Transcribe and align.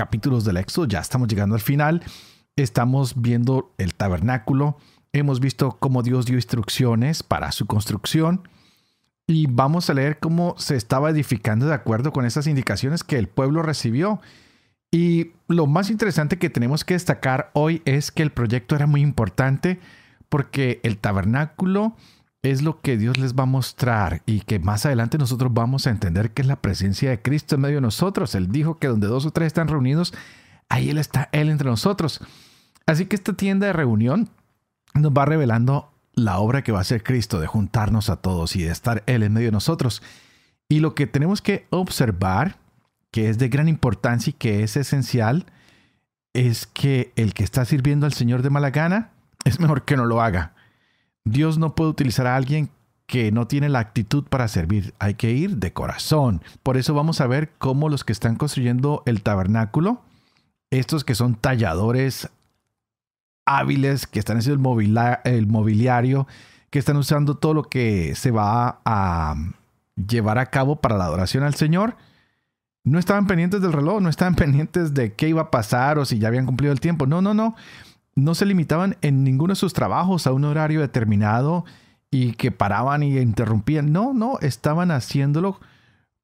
capítulos 0.00 0.46
del 0.46 0.56
Éxodo, 0.56 0.86
ya 0.86 1.00
estamos 1.00 1.28
llegando 1.28 1.54
al 1.54 1.60
final, 1.60 2.02
estamos 2.56 3.20
viendo 3.20 3.74
el 3.76 3.94
tabernáculo, 3.94 4.78
hemos 5.12 5.40
visto 5.40 5.76
cómo 5.78 6.02
Dios 6.02 6.24
dio 6.24 6.36
instrucciones 6.36 7.22
para 7.22 7.52
su 7.52 7.66
construcción 7.66 8.48
y 9.26 9.46
vamos 9.46 9.90
a 9.90 9.94
leer 9.94 10.18
cómo 10.18 10.54
se 10.56 10.74
estaba 10.74 11.10
edificando 11.10 11.66
de 11.66 11.74
acuerdo 11.74 12.14
con 12.14 12.24
esas 12.24 12.46
indicaciones 12.46 13.04
que 13.04 13.18
el 13.18 13.28
pueblo 13.28 13.62
recibió. 13.62 14.22
Y 14.90 15.32
lo 15.48 15.66
más 15.66 15.90
interesante 15.90 16.38
que 16.38 16.48
tenemos 16.48 16.82
que 16.82 16.94
destacar 16.94 17.50
hoy 17.52 17.82
es 17.84 18.10
que 18.10 18.22
el 18.22 18.32
proyecto 18.32 18.76
era 18.76 18.86
muy 18.86 19.02
importante 19.02 19.80
porque 20.30 20.80
el 20.82 20.96
tabernáculo 20.96 21.94
es 22.42 22.62
lo 22.62 22.80
que 22.80 22.96
Dios 22.96 23.18
les 23.18 23.34
va 23.34 23.42
a 23.42 23.46
mostrar 23.46 24.22
y 24.24 24.40
que 24.40 24.58
más 24.58 24.86
adelante 24.86 25.18
nosotros 25.18 25.52
vamos 25.52 25.86
a 25.86 25.90
entender 25.90 26.32
que 26.32 26.42
es 26.42 26.48
la 26.48 26.60
presencia 26.60 27.10
de 27.10 27.20
Cristo 27.20 27.54
en 27.54 27.60
medio 27.60 27.76
de 27.76 27.82
nosotros. 27.82 28.34
Él 28.34 28.50
dijo 28.50 28.78
que 28.78 28.88
donde 28.88 29.06
dos 29.06 29.26
o 29.26 29.30
tres 29.30 29.48
están 29.48 29.68
reunidos, 29.68 30.14
ahí 30.68 30.88
Él 30.88 30.98
está, 30.98 31.28
Él 31.32 31.50
entre 31.50 31.68
nosotros. 31.68 32.20
Así 32.86 33.06
que 33.06 33.16
esta 33.16 33.34
tienda 33.34 33.66
de 33.66 33.72
reunión 33.72 34.30
nos 34.94 35.12
va 35.12 35.26
revelando 35.26 35.92
la 36.14 36.38
obra 36.38 36.62
que 36.62 36.72
va 36.72 36.78
a 36.78 36.82
hacer 36.82 37.02
Cristo 37.02 37.40
de 37.40 37.46
juntarnos 37.46 38.08
a 38.08 38.16
todos 38.16 38.56
y 38.56 38.62
de 38.62 38.70
estar 38.70 39.02
Él 39.06 39.22
en 39.22 39.34
medio 39.34 39.48
de 39.48 39.52
nosotros. 39.52 40.02
Y 40.68 40.80
lo 40.80 40.94
que 40.94 41.06
tenemos 41.06 41.42
que 41.42 41.66
observar, 41.70 42.56
que 43.10 43.28
es 43.28 43.38
de 43.38 43.48
gran 43.48 43.68
importancia 43.68 44.30
y 44.30 44.34
que 44.34 44.62
es 44.62 44.76
esencial, 44.76 45.46
es 46.32 46.66
que 46.66 47.12
el 47.16 47.34
que 47.34 47.44
está 47.44 47.64
sirviendo 47.64 48.06
al 48.06 48.12
Señor 48.12 48.42
de 48.42 48.50
mala 48.50 48.70
gana 48.70 49.10
es 49.44 49.60
mejor 49.60 49.84
que 49.84 49.96
no 49.96 50.06
lo 50.06 50.22
haga. 50.22 50.54
Dios 51.24 51.58
no 51.58 51.74
puede 51.74 51.90
utilizar 51.90 52.26
a 52.26 52.36
alguien 52.36 52.70
que 53.10 53.32
no 53.32 53.48
tiene 53.48 53.68
la 53.68 53.80
actitud 53.80 54.24
para 54.24 54.46
servir. 54.46 54.94
Hay 55.00 55.14
que 55.14 55.32
ir 55.32 55.56
de 55.56 55.72
corazón. 55.72 56.42
Por 56.62 56.76
eso 56.76 56.94
vamos 56.94 57.20
a 57.20 57.26
ver 57.26 57.50
cómo 57.58 57.88
los 57.88 58.04
que 58.04 58.12
están 58.12 58.36
construyendo 58.36 59.02
el 59.04 59.22
tabernáculo, 59.22 60.02
estos 60.70 61.02
que 61.02 61.16
son 61.16 61.34
talladores 61.34 62.30
hábiles, 63.44 64.06
que 64.06 64.20
están 64.20 64.36
haciendo 64.36 64.78
el, 65.24 65.46
mobiliario, 65.48 66.28
que 66.70 66.78
están 66.78 66.96
usando 66.96 67.36
todo 67.36 67.52
lo 67.52 67.64
que 67.64 68.14
se 68.14 68.30
va 68.30 68.80
a 68.84 69.34
llevar 69.96 70.38
a 70.38 70.46
cabo 70.46 70.76
para 70.76 70.96
la 70.96 71.06
adoración 71.06 71.42
al 71.42 71.56
Señor, 71.56 71.96
no 72.84 73.00
estaban 73.00 73.26
pendientes 73.26 73.60
del 73.60 73.72
reloj, 73.72 74.00
no 74.00 74.08
estaban 74.08 74.34
pendientes 74.36 74.94
de 74.94 75.14
qué 75.14 75.28
iba 75.28 75.42
a 75.42 75.50
pasar 75.50 75.98
o 75.98 76.04
si 76.04 76.20
ya 76.20 76.28
habían 76.28 76.46
cumplido 76.46 76.72
el 76.72 76.78
tiempo. 76.78 77.06
No, 77.06 77.20
no, 77.20 77.34
no 77.34 77.56
no 78.14 78.34
se 78.34 78.46
limitaban 78.46 78.96
en 79.02 79.24
ninguno 79.24 79.52
de 79.52 79.56
sus 79.56 79.72
trabajos 79.72 80.26
a 80.26 80.32
un 80.32 80.44
horario 80.44 80.80
determinado 80.80 81.64
y 82.10 82.32
que 82.32 82.50
paraban 82.50 83.02
y 83.02 83.18
interrumpían. 83.18 83.92
No, 83.92 84.12
no, 84.12 84.38
estaban 84.40 84.90
haciéndolo 84.90 85.60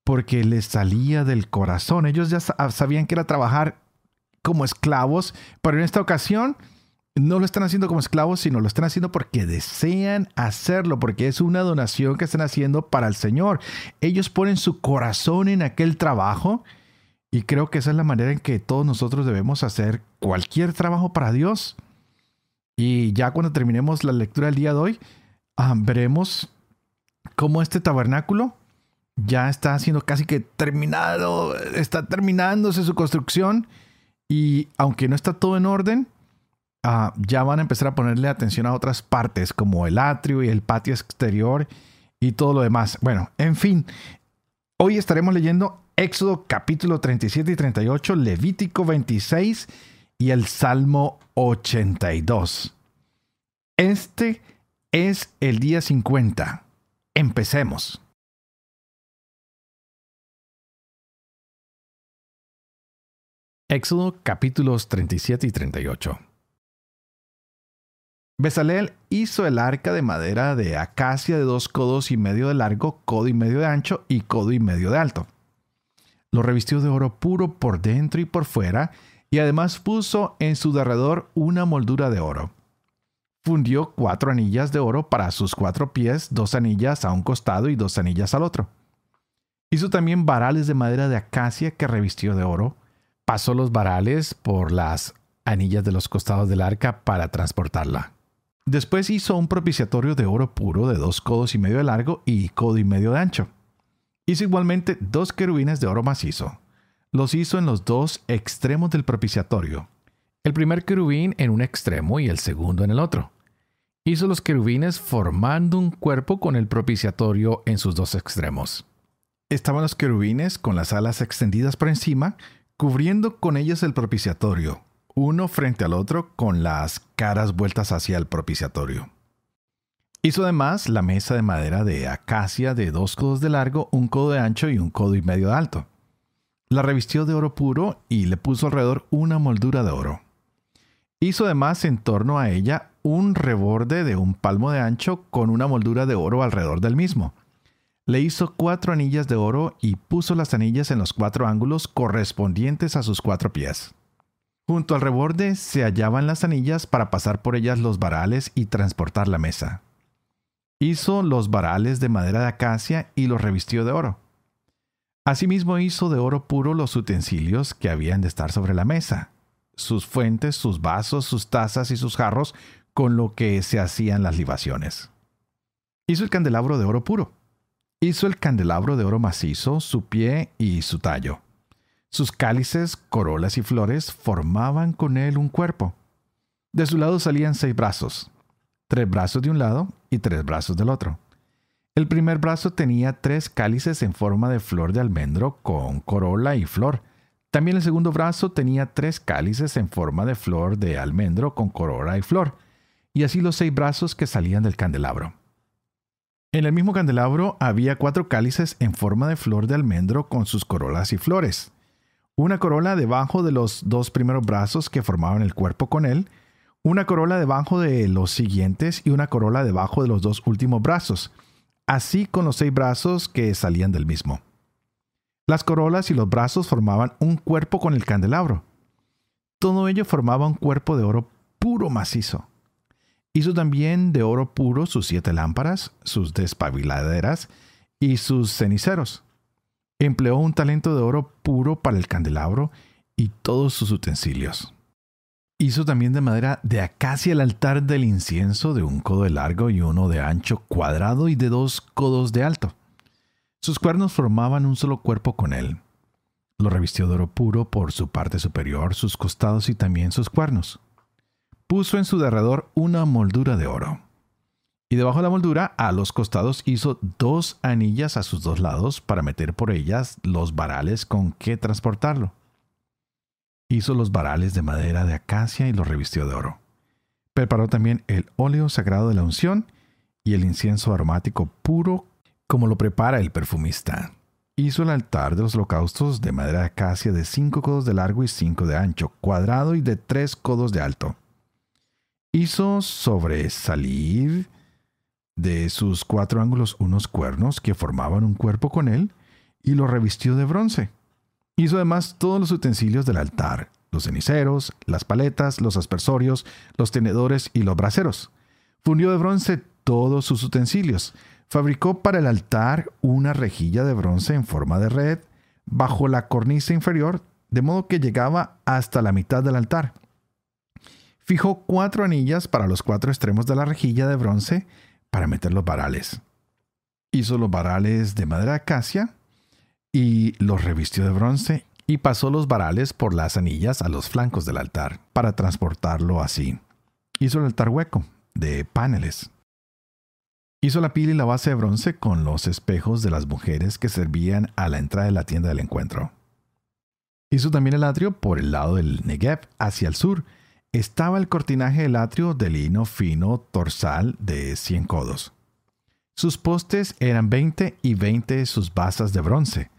porque 0.05 0.45
les 0.45 0.67
salía 0.67 1.25
del 1.25 1.49
corazón. 1.49 2.07
Ellos 2.07 2.31
ya 2.31 2.41
sabían 2.41 3.07
que 3.07 3.15
era 3.15 3.25
trabajar 3.25 3.79
como 4.43 4.65
esclavos, 4.65 5.35
pero 5.63 5.79
en 5.79 5.85
esta 5.85 6.01
ocasión 6.01 6.57
no 7.17 7.39
lo 7.39 7.45
están 7.45 7.63
haciendo 7.63 7.89
como 7.89 8.01
esclavos, 8.01 8.41
sino 8.41 8.61
lo 8.61 8.69
están 8.69 8.85
haciendo 8.85 9.11
porque 9.11 9.47
desean 9.47 10.29
hacerlo, 10.37 11.01
porque 11.01 11.29
es 11.29 11.41
una 11.41 11.61
donación 11.61 12.17
que 12.17 12.27
están 12.27 12.43
haciendo 12.43 12.89
para 12.89 13.09
el 13.09 13.15
Señor. 13.15 13.61
Ellos 14.01 14.29
ponen 14.29 14.57
su 14.57 14.81
corazón 14.81 15.49
en 15.49 15.63
aquel 15.63 15.97
trabajo 15.97 16.63
y 17.37 17.43
creo 17.43 17.69
que 17.69 17.77
esa 17.77 17.91
es 17.91 17.97
la 17.97 18.03
manera 18.03 18.33
en 18.33 18.39
que 18.39 18.59
todos 18.59 18.87
nosotros 18.87 19.27
debemos 19.27 19.63
hacer 19.63 20.01
cualquier 20.21 20.73
trabajo 20.73 21.13
para 21.13 21.33
Dios. 21.33 21.77
Y 22.77 23.13
ya 23.13 23.31
cuando 23.33 23.53
terminemos 23.53 24.05
la 24.05 24.13
lectura 24.13 24.47
del 24.47 24.55
día 24.55 24.73
de 24.73 24.79
hoy, 24.79 25.01
ah, 25.59 25.75
veremos 25.77 26.51
cómo 27.35 27.61
este 27.61 27.79
tabernáculo 27.79 28.57
ya 29.17 29.51
está 29.51 29.79
siendo 29.79 30.01
casi 30.01 30.25
que 30.25 30.41
terminado, 30.41 31.55
está 31.75 32.07
terminándose 32.07 32.85
su 32.85 32.95
construcción. 32.95 33.67
Y 34.31 34.69
aunque 34.79 35.07
no 35.07 35.15
está 35.15 35.35
todo 35.35 35.59
en 35.59 35.67
orden, 35.67 36.09
ah, 36.85 37.13
ya 37.19 37.43
van 37.43 37.59
a 37.59 37.63
empezar 37.63 37.89
a 37.89 37.95
ponerle 37.95 38.29
atención 38.29 38.65
a 38.65 38.73
otras 38.73 39.03
partes, 39.03 39.53
como 39.53 39.87
el 39.87 39.99
atrio 39.99 40.43
y 40.43 40.49
el 40.49 40.63
patio 40.63 40.95
exterior 40.95 41.69
y 42.19 42.33
todo 42.33 42.55
lo 42.55 42.63
demás. 42.63 42.97
Bueno, 43.03 43.29
en 43.37 43.57
fin, 43.57 43.85
hoy 44.79 44.97
estaremos 44.97 45.35
leyendo 45.35 45.83
Éxodo 45.99 46.45
capítulo 46.47 47.01
37 47.01 47.53
y 47.53 47.57
38, 47.57 48.17
Levítico 48.17 48.85
26 48.85 49.67
y 50.19 50.31
el 50.31 50.45
Salmo 50.45 51.19
82. 51.33 52.77
Este 53.79 54.43
es 54.93 55.33
el 55.41 55.59
día 55.59 55.81
50. 55.81 56.65
Empecemos. 57.15 58.03
Éxodo 63.71 64.23
capítulos 64.23 64.91
37 64.91 65.47
y 65.47 65.51
38. 65.51 66.19
Besaleel 68.39 68.93
hizo 69.09 69.47
el 69.47 69.59
arca 69.59 69.95
de 69.95 70.03
madera 70.03 70.57
de 70.57 70.77
acacia 70.77 71.39
de 71.39 71.45
dos 71.45 71.71
codos 71.71 72.11
y 72.11 72.19
medio 72.19 72.49
de 72.49 72.55
largo, 72.55 73.01
codo 73.07 73.29
y 73.29 73.33
medio 73.33 73.61
de 73.61 73.67
ancho 73.67 74.05
y 74.09 74.21
codo 74.21 74.53
y 74.53 74.61
medio 74.61 74.91
de 74.91 74.99
alto. 74.99 75.27
Lo 76.37 76.43
revistió 76.43 76.83
de 76.83 76.91
oro 76.91 77.19
puro 77.19 77.55
por 77.55 77.81
dentro 77.81 78.21
y 78.21 78.27
por 78.27 78.45
fuera, 78.45 78.91
y 79.31 79.39
además 79.39 79.79
puso 79.79 80.37
en 80.39 80.55
su 80.55 80.71
derredor 80.71 81.31
una 81.33 81.65
moldura 81.65 82.11
de 82.11 82.21
oro. 82.21 82.51
Fundió 83.43 83.93
cuatro 83.93 84.31
anillas 84.31 84.71
de 84.71 84.79
oro 84.79 85.09
para 85.09 85.31
sus 85.31 85.55
cuatro 85.55 85.95
pies, 85.95 86.29
dos 86.33 86.55
anillas 86.55 87.07
a 87.07 87.13
un 87.13 87.23
costado 87.23 87.71
y 87.71 87.75
dos 87.75 87.97
anillas 87.97 88.35
al 88.35 88.43
otro. 88.43 88.69
Hizo 89.71 89.89
también 89.89 90.27
varales 90.27 90.67
de 90.67 90.75
madera 90.75 91.09
de 91.09 91.17
acacia 91.17 91.71
que 91.71 91.87
revistió 91.87 92.37
de 92.37 92.45
oro. 92.45 92.77
Pasó 93.25 93.55
los 93.55 93.73
varales 93.73 94.35
por 94.35 94.73
las 94.73 95.15
anillas 95.47 95.85
de 95.85 95.93
los 95.93 96.07
costados 96.07 96.51
del 96.51 96.61
arca 96.61 97.01
para 97.03 97.29
transportarla. 97.29 98.13
Después 98.67 99.09
hizo 99.09 99.39
un 99.39 99.49
propiciatorio 99.49 100.15
de 100.15 100.27
oro 100.27 100.55
puro 100.55 100.87
de 100.87 100.99
dos 100.99 101.23
codos 101.23 101.55
y 101.55 101.59
medio 101.59 101.79
de 101.79 101.85
largo 101.85 102.23
y 102.27 102.51
codo 102.51 102.77
y 102.77 102.85
medio 102.85 103.13
de 103.13 103.21
ancho. 103.21 103.49
Hizo 104.29 104.43
igualmente 104.43 104.99
dos 104.99 105.33
querubines 105.33 105.79
de 105.79 105.87
oro 105.87 106.03
macizo. 106.03 106.59
Los 107.13 107.33
hizo 107.33 107.59
en 107.59 107.67
los 107.67 107.85
dos 107.85 108.25
extremos 108.27 108.91
del 108.91 109.05
propiciatorio. 109.05 109.87
El 110.43 110.53
primer 110.53 110.85
querubín 110.85 111.37
en 111.39 111.51
un 111.51 111.63
extremo 111.63 112.19
y 112.19 112.29
el 112.29 112.41
segundo 112.41 112.83
en 112.83 112.91
el 112.91 112.99
otro. 112.99 113.31
Hizo 114.05 114.27
los 114.27 114.41
querubines 114.41 114.99
formando 114.99 115.79
un 115.79 115.93
cuerpo 115.93 116.41
con 116.41 116.57
el 116.57 116.67
propiciatorio 116.67 117.63
en 117.67 117.79
sus 117.79 117.95
dos 117.95 118.17
extremos. 118.17 118.85
Estaban 119.49 119.83
los 119.83 119.95
querubines 119.95 120.59
con 120.59 120.75
las 120.75 120.93
alas 120.93 121.21
extendidas 121.21 121.77
por 121.77 121.89
encima, 121.89 122.37
cubriendo 122.77 123.37
con 123.37 123.57
ellas 123.57 123.85
el 123.85 123.95
propiciatorio, 123.95 124.83
uno 125.15 125.47
frente 125.47 125.85
al 125.85 125.93
otro 125.93 126.35
con 126.35 126.65
las 126.65 127.01
caras 127.15 127.55
vueltas 127.55 127.93
hacia 127.93 128.19
el 128.19 128.27
propiciatorio. 128.27 129.09
Hizo 130.23 130.43
además 130.43 130.89
la 130.89 131.03
mesa 131.03 131.35
de 131.35 131.43
madera 131.43 131.85
de 131.85 132.09
acacia 132.09 132.75
de 132.75 132.91
dos 132.91 133.17
codos 133.17 133.41
de 133.41 133.49
largo, 133.49 133.89
un 133.93 134.09
codo 134.09 134.33
de 134.33 134.41
ancho 134.41 134.69
y 134.69 134.79
un 134.79 134.91
codo 134.91 135.15
y 135.15 135.23
medio 135.23 135.49
de 135.49 135.55
alto. 135.55 135.87
La 136.69 136.83
revistió 136.83 137.27
de 137.27 137.35
oro 137.35 137.55
puro 137.55 138.03
y 138.09 138.27
le 138.27 138.37
puso 138.37 138.67
alrededor 138.67 139.07
una 139.11 139.39
moldura 139.39 139.85
de 139.85 139.93
oro. 139.93 140.21
Hizo 141.21 141.45
además 141.45 141.85
en 141.85 141.99
torno 141.99 142.39
a 142.39 142.51
ella 142.51 142.91
un 143.03 143.37
reborde 143.37 144.03
de 144.03 144.17
un 144.17 144.35
palmo 144.35 144.73
de 144.73 144.81
ancho 144.81 145.25
con 145.31 145.49
una 145.49 145.69
moldura 145.69 146.07
de 146.07 146.17
oro 146.17 146.43
alrededor 146.43 146.81
del 146.81 146.97
mismo. 146.97 147.35
Le 148.05 148.21
hizo 148.21 148.55
cuatro 148.55 148.93
anillas 148.93 149.29
de 149.29 149.37
oro 149.37 149.77
y 149.81 149.97
puso 149.97 150.35
las 150.35 150.55
anillas 150.55 150.91
en 150.91 150.99
los 150.99 151.13
cuatro 151.13 151.47
ángulos 151.47 151.89
correspondientes 151.89 152.97
a 152.97 153.03
sus 153.03 153.23
cuatro 153.23 153.53
pies. 153.53 153.95
Junto 154.67 154.97
al 154.97 155.01
reborde 155.01 155.55
se 155.55 155.85
hallaban 155.85 156.27
las 156.27 156.43
anillas 156.43 156.87
para 156.87 157.11
pasar 157.11 157.43
por 157.43 157.55
ellas 157.55 157.79
los 157.79 158.01
varales 158.01 158.51
y 158.57 158.67
transportar 158.67 159.29
la 159.29 159.39
mesa. 159.39 159.83
Hizo 160.79 161.23
los 161.23 161.51
varales 161.51 162.01
de 162.01 162.11
madera 162.11 162.41
de 162.41 162.47
acacia 162.49 163.11
y 163.15 163.29
los 163.29 163.41
revistió 163.41 163.85
de 163.85 163.93
oro. 163.93 164.19
Asimismo 165.25 165.79
hizo 165.79 166.11
de 166.11 166.19
oro 166.19 166.47
puro 166.47 166.75
los 166.75 166.95
utensilios 166.97 167.75
que 167.75 167.89
habían 167.89 168.21
de 168.21 168.29
estar 168.29 168.53
sobre 168.53 168.75
la 168.75 168.85
mesa, 168.85 169.31
sus 169.75 170.07
fuentes, 170.07 170.55
sus 170.55 170.81
vasos, 170.83 171.25
sus 171.25 171.49
tazas 171.49 171.91
y 171.91 171.97
sus 171.97 172.17
jarros, 172.17 172.55
con 172.93 173.17
lo 173.17 173.35
que 173.35 173.63
se 173.63 173.81
hacían 173.81 174.23
las 174.23 174.37
libaciones. 174.37 175.11
Hizo 176.07 176.25
el 176.25 176.31
candelabro 176.31 176.79
de 176.79 176.85
oro 176.85 177.05
puro. 177.05 177.33
Hizo 178.01 178.27
el 178.27 178.39
candelabro 178.39 178.97
de 178.97 179.05
oro 179.05 179.19
macizo, 179.19 179.81
su 179.81 180.05
pie 180.05 180.51
y 180.59 180.83
su 180.83 180.99
tallo. 180.99 181.41
Sus 182.11 182.33
cálices, 182.33 182.97
corolas 182.97 183.59
y 183.59 183.63
flores 183.63 184.13
formaban 184.13 184.93
con 184.93 185.17
él 185.17 185.39
un 185.39 185.49
cuerpo. 185.49 185.95
De 186.73 186.87
su 186.87 186.99
lado 186.99 187.19
salían 187.19 187.55
seis 187.55 187.75
brazos, 187.75 188.31
tres 188.89 189.09
brazos 189.09 189.43
de 189.43 189.51
un 189.51 189.59
lado 189.59 189.89
tres 190.19 190.45
brazos 190.45 190.77
del 190.77 190.89
otro. 190.89 191.19
El 191.95 192.09
primer 192.09 192.39
brazo 192.39 192.73
tenía 192.73 193.15
tres 193.15 193.49
cálices 193.49 194.03
en 194.03 194.13
forma 194.13 194.51
de 194.51 194.61
flor 194.61 194.93
de 194.93 195.01
almendro 195.01 195.59
con 195.63 196.01
corola 196.01 196.55
y 196.55 196.67
flor. 196.67 197.03
También 197.51 197.79
el 197.79 197.83
segundo 197.83 198.13
brazo 198.13 198.53
tenía 198.53 198.93
tres 198.93 199.19
cálices 199.19 199.77
en 199.79 199.89
forma 199.89 200.27
de 200.27 200.35
flor 200.35 200.77
de 200.77 200.99
almendro 200.99 201.55
con 201.55 201.71
corola 201.71 202.19
y 202.19 202.23
flor, 202.23 202.59
y 203.15 203.25
así 203.25 203.41
los 203.41 203.57
seis 203.57 203.75
brazos 203.75 204.15
que 204.15 204.27
salían 204.27 204.63
del 204.63 204.77
candelabro. 204.77 205.33
En 206.53 206.67
el 206.67 206.73
mismo 206.73 206.93
candelabro 206.93 207.57
había 207.61 207.97
cuatro 207.97 208.29
cálices 208.29 208.77
en 208.79 208.93
forma 208.93 209.29
de 209.29 209.37
flor 209.37 209.67
de 209.67 209.75
almendro 209.75 210.29
con 210.29 210.45
sus 210.45 210.65
corolas 210.65 211.13
y 211.15 211.19
flores. 211.19 211.73
Una 212.35 212.59
corola 212.59 212.97
debajo 212.97 213.43
de 213.43 213.53
los 213.53 213.89
dos 213.89 214.11
primeros 214.11 214.45
brazos 214.45 214.91
que 214.91 215.03
formaban 215.03 215.41
el 215.41 215.55
cuerpo 215.55 215.89
con 215.89 216.05
él, 216.05 216.29
una 216.87 217.05
corola 217.05 217.41
debajo 217.41 217.81
de 217.81 218.07
los 218.07 218.31
siguientes 218.31 219.03
y 219.05 219.11
una 219.11 219.27
corola 219.27 219.65
debajo 219.65 220.03
de 220.03 220.09
los 220.09 220.23
dos 220.23 220.41
últimos 220.47 220.81
brazos, 220.81 221.33
así 221.85 222.27
con 222.27 222.45
los 222.45 222.55
seis 222.55 222.73
brazos 222.73 223.29
que 223.29 223.53
salían 223.57 223.91
del 223.91 224.07
mismo. 224.07 224.41
Las 225.49 225.65
corolas 225.65 226.13
y 226.13 226.15
los 226.15 226.29
brazos 226.29 226.69
formaban 226.69 227.15
un 227.19 227.39
cuerpo 227.39 227.81
con 227.81 227.95
el 227.95 228.05
candelabro. 228.05 228.63
Todo 229.59 229.89
ello 229.89 230.05
formaba 230.05 230.47
un 230.47 230.55
cuerpo 230.55 230.97
de 230.97 231.03
oro 231.03 231.29
puro 231.59 231.91
macizo. 231.91 232.47
Hizo 233.33 233.53
también 233.53 234.13
de 234.13 234.23
oro 234.23 234.55
puro 234.55 234.87
sus 234.87 235.09
siete 235.09 235.33
lámparas, 235.33 235.91
sus 236.05 236.35
despabiladeras 236.35 237.49
y 237.99 238.19
sus 238.19 238.53
ceniceros. 238.53 239.25
Empleó 239.99 240.37
un 240.37 240.53
talento 240.53 240.95
de 240.95 241.03
oro 241.03 241.33
puro 241.43 241.83
para 241.83 241.99
el 241.99 242.07
candelabro 242.07 242.71
y 243.17 243.33
todos 243.43 243.75
sus 243.75 243.91
utensilios. 243.91 244.73
Hizo 245.59 245.87
también 245.87 246.13
de 246.13 246.21
madera 246.21 246.61
de 246.63 246.83
acacia 246.83 247.33
el 247.33 247.41
altar 247.41 247.83
del 247.83 248.05
incienso 248.05 248.75
de 248.75 248.83
un 248.83 249.01
codo 249.01 249.23
de 249.23 249.31
largo 249.31 249.71
y 249.71 249.81
uno 249.81 250.07
de 250.09 250.21
ancho 250.21 250.59
cuadrado 250.69 251.29
y 251.29 251.35
de 251.35 251.49
dos 251.49 251.81
codos 251.81 252.33
de 252.33 252.45
alto. 252.45 252.75
Sus 253.63 253.79
cuernos 253.79 254.13
formaban 254.13 254.67
un 254.67 254.77
solo 254.77 254.99
cuerpo 254.99 255.35
con 255.35 255.55
él. 255.55 255.79
Lo 256.59 256.69
revistió 256.69 257.09
de 257.09 257.15
oro 257.15 257.29
puro 257.29 257.71
por 257.71 257.91
su 257.93 258.09
parte 258.09 258.39
superior, 258.39 258.95
sus 258.95 259.17
costados 259.17 259.71
y 259.71 259.75
también 259.75 260.13
sus 260.13 260.29
cuernos. 260.29 260.79
Puso 261.67 261.97
en 261.97 262.05
su 262.05 262.19
derredor 262.19 262.69
una 262.75 263.07
moldura 263.07 263.57
de 263.57 263.67
oro. 263.67 264.01
Y 264.91 264.97
debajo 264.97 265.21
de 265.21 265.23
la 265.23 265.31
moldura, 265.31 265.73
a 265.79 265.91
los 265.91 266.13
costados, 266.13 266.63
hizo 266.67 266.99
dos 267.19 267.59
anillas 267.63 268.19
a 268.19 268.23
sus 268.23 268.43
dos 268.43 268.61
lados 268.61 269.01
para 269.01 269.23
meter 269.23 269.55
por 269.55 269.71
ellas 269.71 270.19
los 270.23 270.55
varales 270.55 271.07
con 271.07 271.33
que 271.33 271.57
transportarlo. 271.57 272.33
Hizo 273.69 273.95
los 273.95 274.13
varales 274.13 274.55
de 274.55 274.63
madera 274.63 275.05
de 275.05 275.15
acacia 275.15 275.69
y 275.69 275.73
los 275.73 275.89
revistió 275.89 276.27
de 276.27 276.35
oro. 276.35 276.59
Preparó 277.35 277.69
también 277.69 278.03
el 278.07 278.27
óleo 278.37 278.69
sagrado 278.69 279.09
de 279.09 279.15
la 279.15 279.23
unción 279.23 279.67
y 280.25 280.35
el 280.35 280.45
incienso 280.45 280.95
aromático 280.95 281.47
puro 281.63 282.07
como 282.47 282.67
lo 282.67 282.77
prepara 282.77 283.21
el 283.21 283.31
perfumista. 283.31 284.13
Hizo 284.57 284.83
el 284.83 284.91
altar 284.91 285.37
de 285.37 285.43
los 285.43 285.55
holocaustos 285.55 286.21
de 286.21 286.33
madera 286.33 286.61
de 286.61 286.67
acacia 286.67 287.13
de 287.13 287.25
cinco 287.25 287.61
codos 287.61 287.85
de 287.85 287.93
largo 287.93 288.25
y 288.25 288.29
cinco 288.29 288.67
de 288.67 288.77
ancho, 288.77 289.13
cuadrado 289.21 289.75
y 289.75 289.83
de 289.83 289.97
tres 289.97 290.35
codos 290.35 290.73
de 290.73 290.81
alto. 290.81 291.17
Hizo 292.33 292.81
sobresalir 292.81 294.49
de 295.37 295.69
sus 295.69 296.05
cuatro 296.05 296.41
ángulos 296.41 296.77
unos 296.79 297.09
cuernos 297.09 297.61
que 297.61 297.75
formaban 297.75 298.25
un 298.25 298.35
cuerpo 298.35 298.71
con 298.71 298.89
él 298.89 299.13
y 299.63 299.75
lo 299.75 299.87
revistió 299.87 300.37
de 300.37 300.45
bronce. 300.45 300.91
Hizo 301.57 301.77
además 301.77 302.17
todos 302.19 302.39
los 302.39 302.51
utensilios 302.51 303.07
del 303.07 303.17
altar, 303.17 303.71
los 303.91 304.05
ceniceros, 304.05 304.75
las 304.85 305.05
paletas, 305.05 305.63
los 305.63 305.79
aspersorios, 305.79 306.45
los 306.77 306.91
tenedores 306.91 307.49
y 307.55 307.63
los 307.63 307.77
braseros. 307.77 308.31
Fundió 308.85 309.11
de 309.11 309.17
bronce 309.17 309.63
todos 309.83 310.27
sus 310.27 310.43
utensilios. 310.43 311.15
Fabricó 311.49 312.03
para 312.03 312.19
el 312.19 312.27
altar 312.27 312.93
una 313.01 313.33
rejilla 313.33 313.85
de 313.85 313.95
bronce 313.95 314.35
en 314.35 314.45
forma 314.45 314.79
de 314.79 314.91
red 314.91 315.19
bajo 315.65 316.09
la 316.09 316.29
cornisa 316.29 316.75
inferior, 316.75 317.23
de 317.49 317.63
modo 317.63 317.87
que 317.87 318.01
llegaba 318.01 318.59
hasta 318.67 319.01
la 319.01 319.13
mitad 319.13 319.43
del 319.43 319.57
altar. 319.57 319.95
Fijó 321.21 321.65
cuatro 321.67 322.05
anillas 322.05 322.49
para 322.49 322.67
los 322.67 322.83
cuatro 322.83 323.11
extremos 323.11 323.47
de 323.47 323.57
la 323.57 323.65
rejilla 323.65 324.07
de 324.07 324.17
bronce 324.17 324.67
para 325.11 325.27
meter 325.27 325.55
los 325.55 325.65
varales. 325.65 326.21
Hizo 327.13 327.39
los 327.39 327.51
varales 327.51 328.15
de 328.15 328.27
madera 328.27 328.55
acacia 328.55 329.15
y 329.97 330.35
los 330.45 330.63
revistió 330.63 331.05
de 331.05 331.11
bronce 331.11 331.65
y 331.87 331.97
pasó 331.97 332.29
los 332.29 332.49
varales 332.49 332.93
por 332.93 333.15
las 333.15 333.39
anillas 333.39 333.81
a 333.81 333.89
los 333.89 334.11
flancos 334.11 334.45
del 334.45 334.59
altar 334.59 335.01
para 335.15 335.33
transportarlo 335.33 336.21
así. 336.21 336.59
Hizo 337.19 337.39
el 337.39 337.47
altar 337.47 337.71
hueco, 337.71 338.05
de 338.35 338.67
paneles. 338.67 339.31
Hizo 340.61 340.83
la 340.83 340.93
pila 340.93 341.13
y 341.13 341.15
la 341.15 341.25
base 341.25 341.49
de 341.49 341.57
bronce 341.57 341.97
con 341.97 342.25
los 342.25 342.47
espejos 342.47 343.01
de 343.01 343.11
las 343.11 343.27
mujeres 343.27 343.79
que 343.79 343.89
servían 343.89 344.53
a 344.55 344.69
la 344.69 344.77
entrada 344.77 345.07
de 345.07 345.13
la 345.13 345.25
tienda 345.25 345.49
del 345.49 345.61
encuentro. 345.61 346.13
Hizo 347.31 347.51
también 347.51 347.73
el 347.73 347.85
atrio 347.85 348.13
por 348.13 348.39
el 348.39 348.53
lado 348.53 348.75
del 348.75 349.01
Negev 349.07 349.49
hacia 349.59 349.89
el 349.89 349.95
sur. 349.95 350.25
Estaba 350.73 351.17
el 351.17 351.29
cortinaje 351.29 351.81
del 351.81 351.97
atrio 351.97 352.35
de 352.35 352.51
lino 352.51 352.85
fino 352.85 353.39
torsal 353.51 354.15
de 354.19 354.57
100 354.57 354.85
codos. 354.85 355.33
Sus 356.17 356.37
postes 356.37 356.97
eran 357.01 357.31
20 357.31 357.79
y 357.81 357.95
20 357.95 358.45
sus 358.45 358.75
basas 358.75 359.15
de 359.15 359.23
bronce 359.23 359.71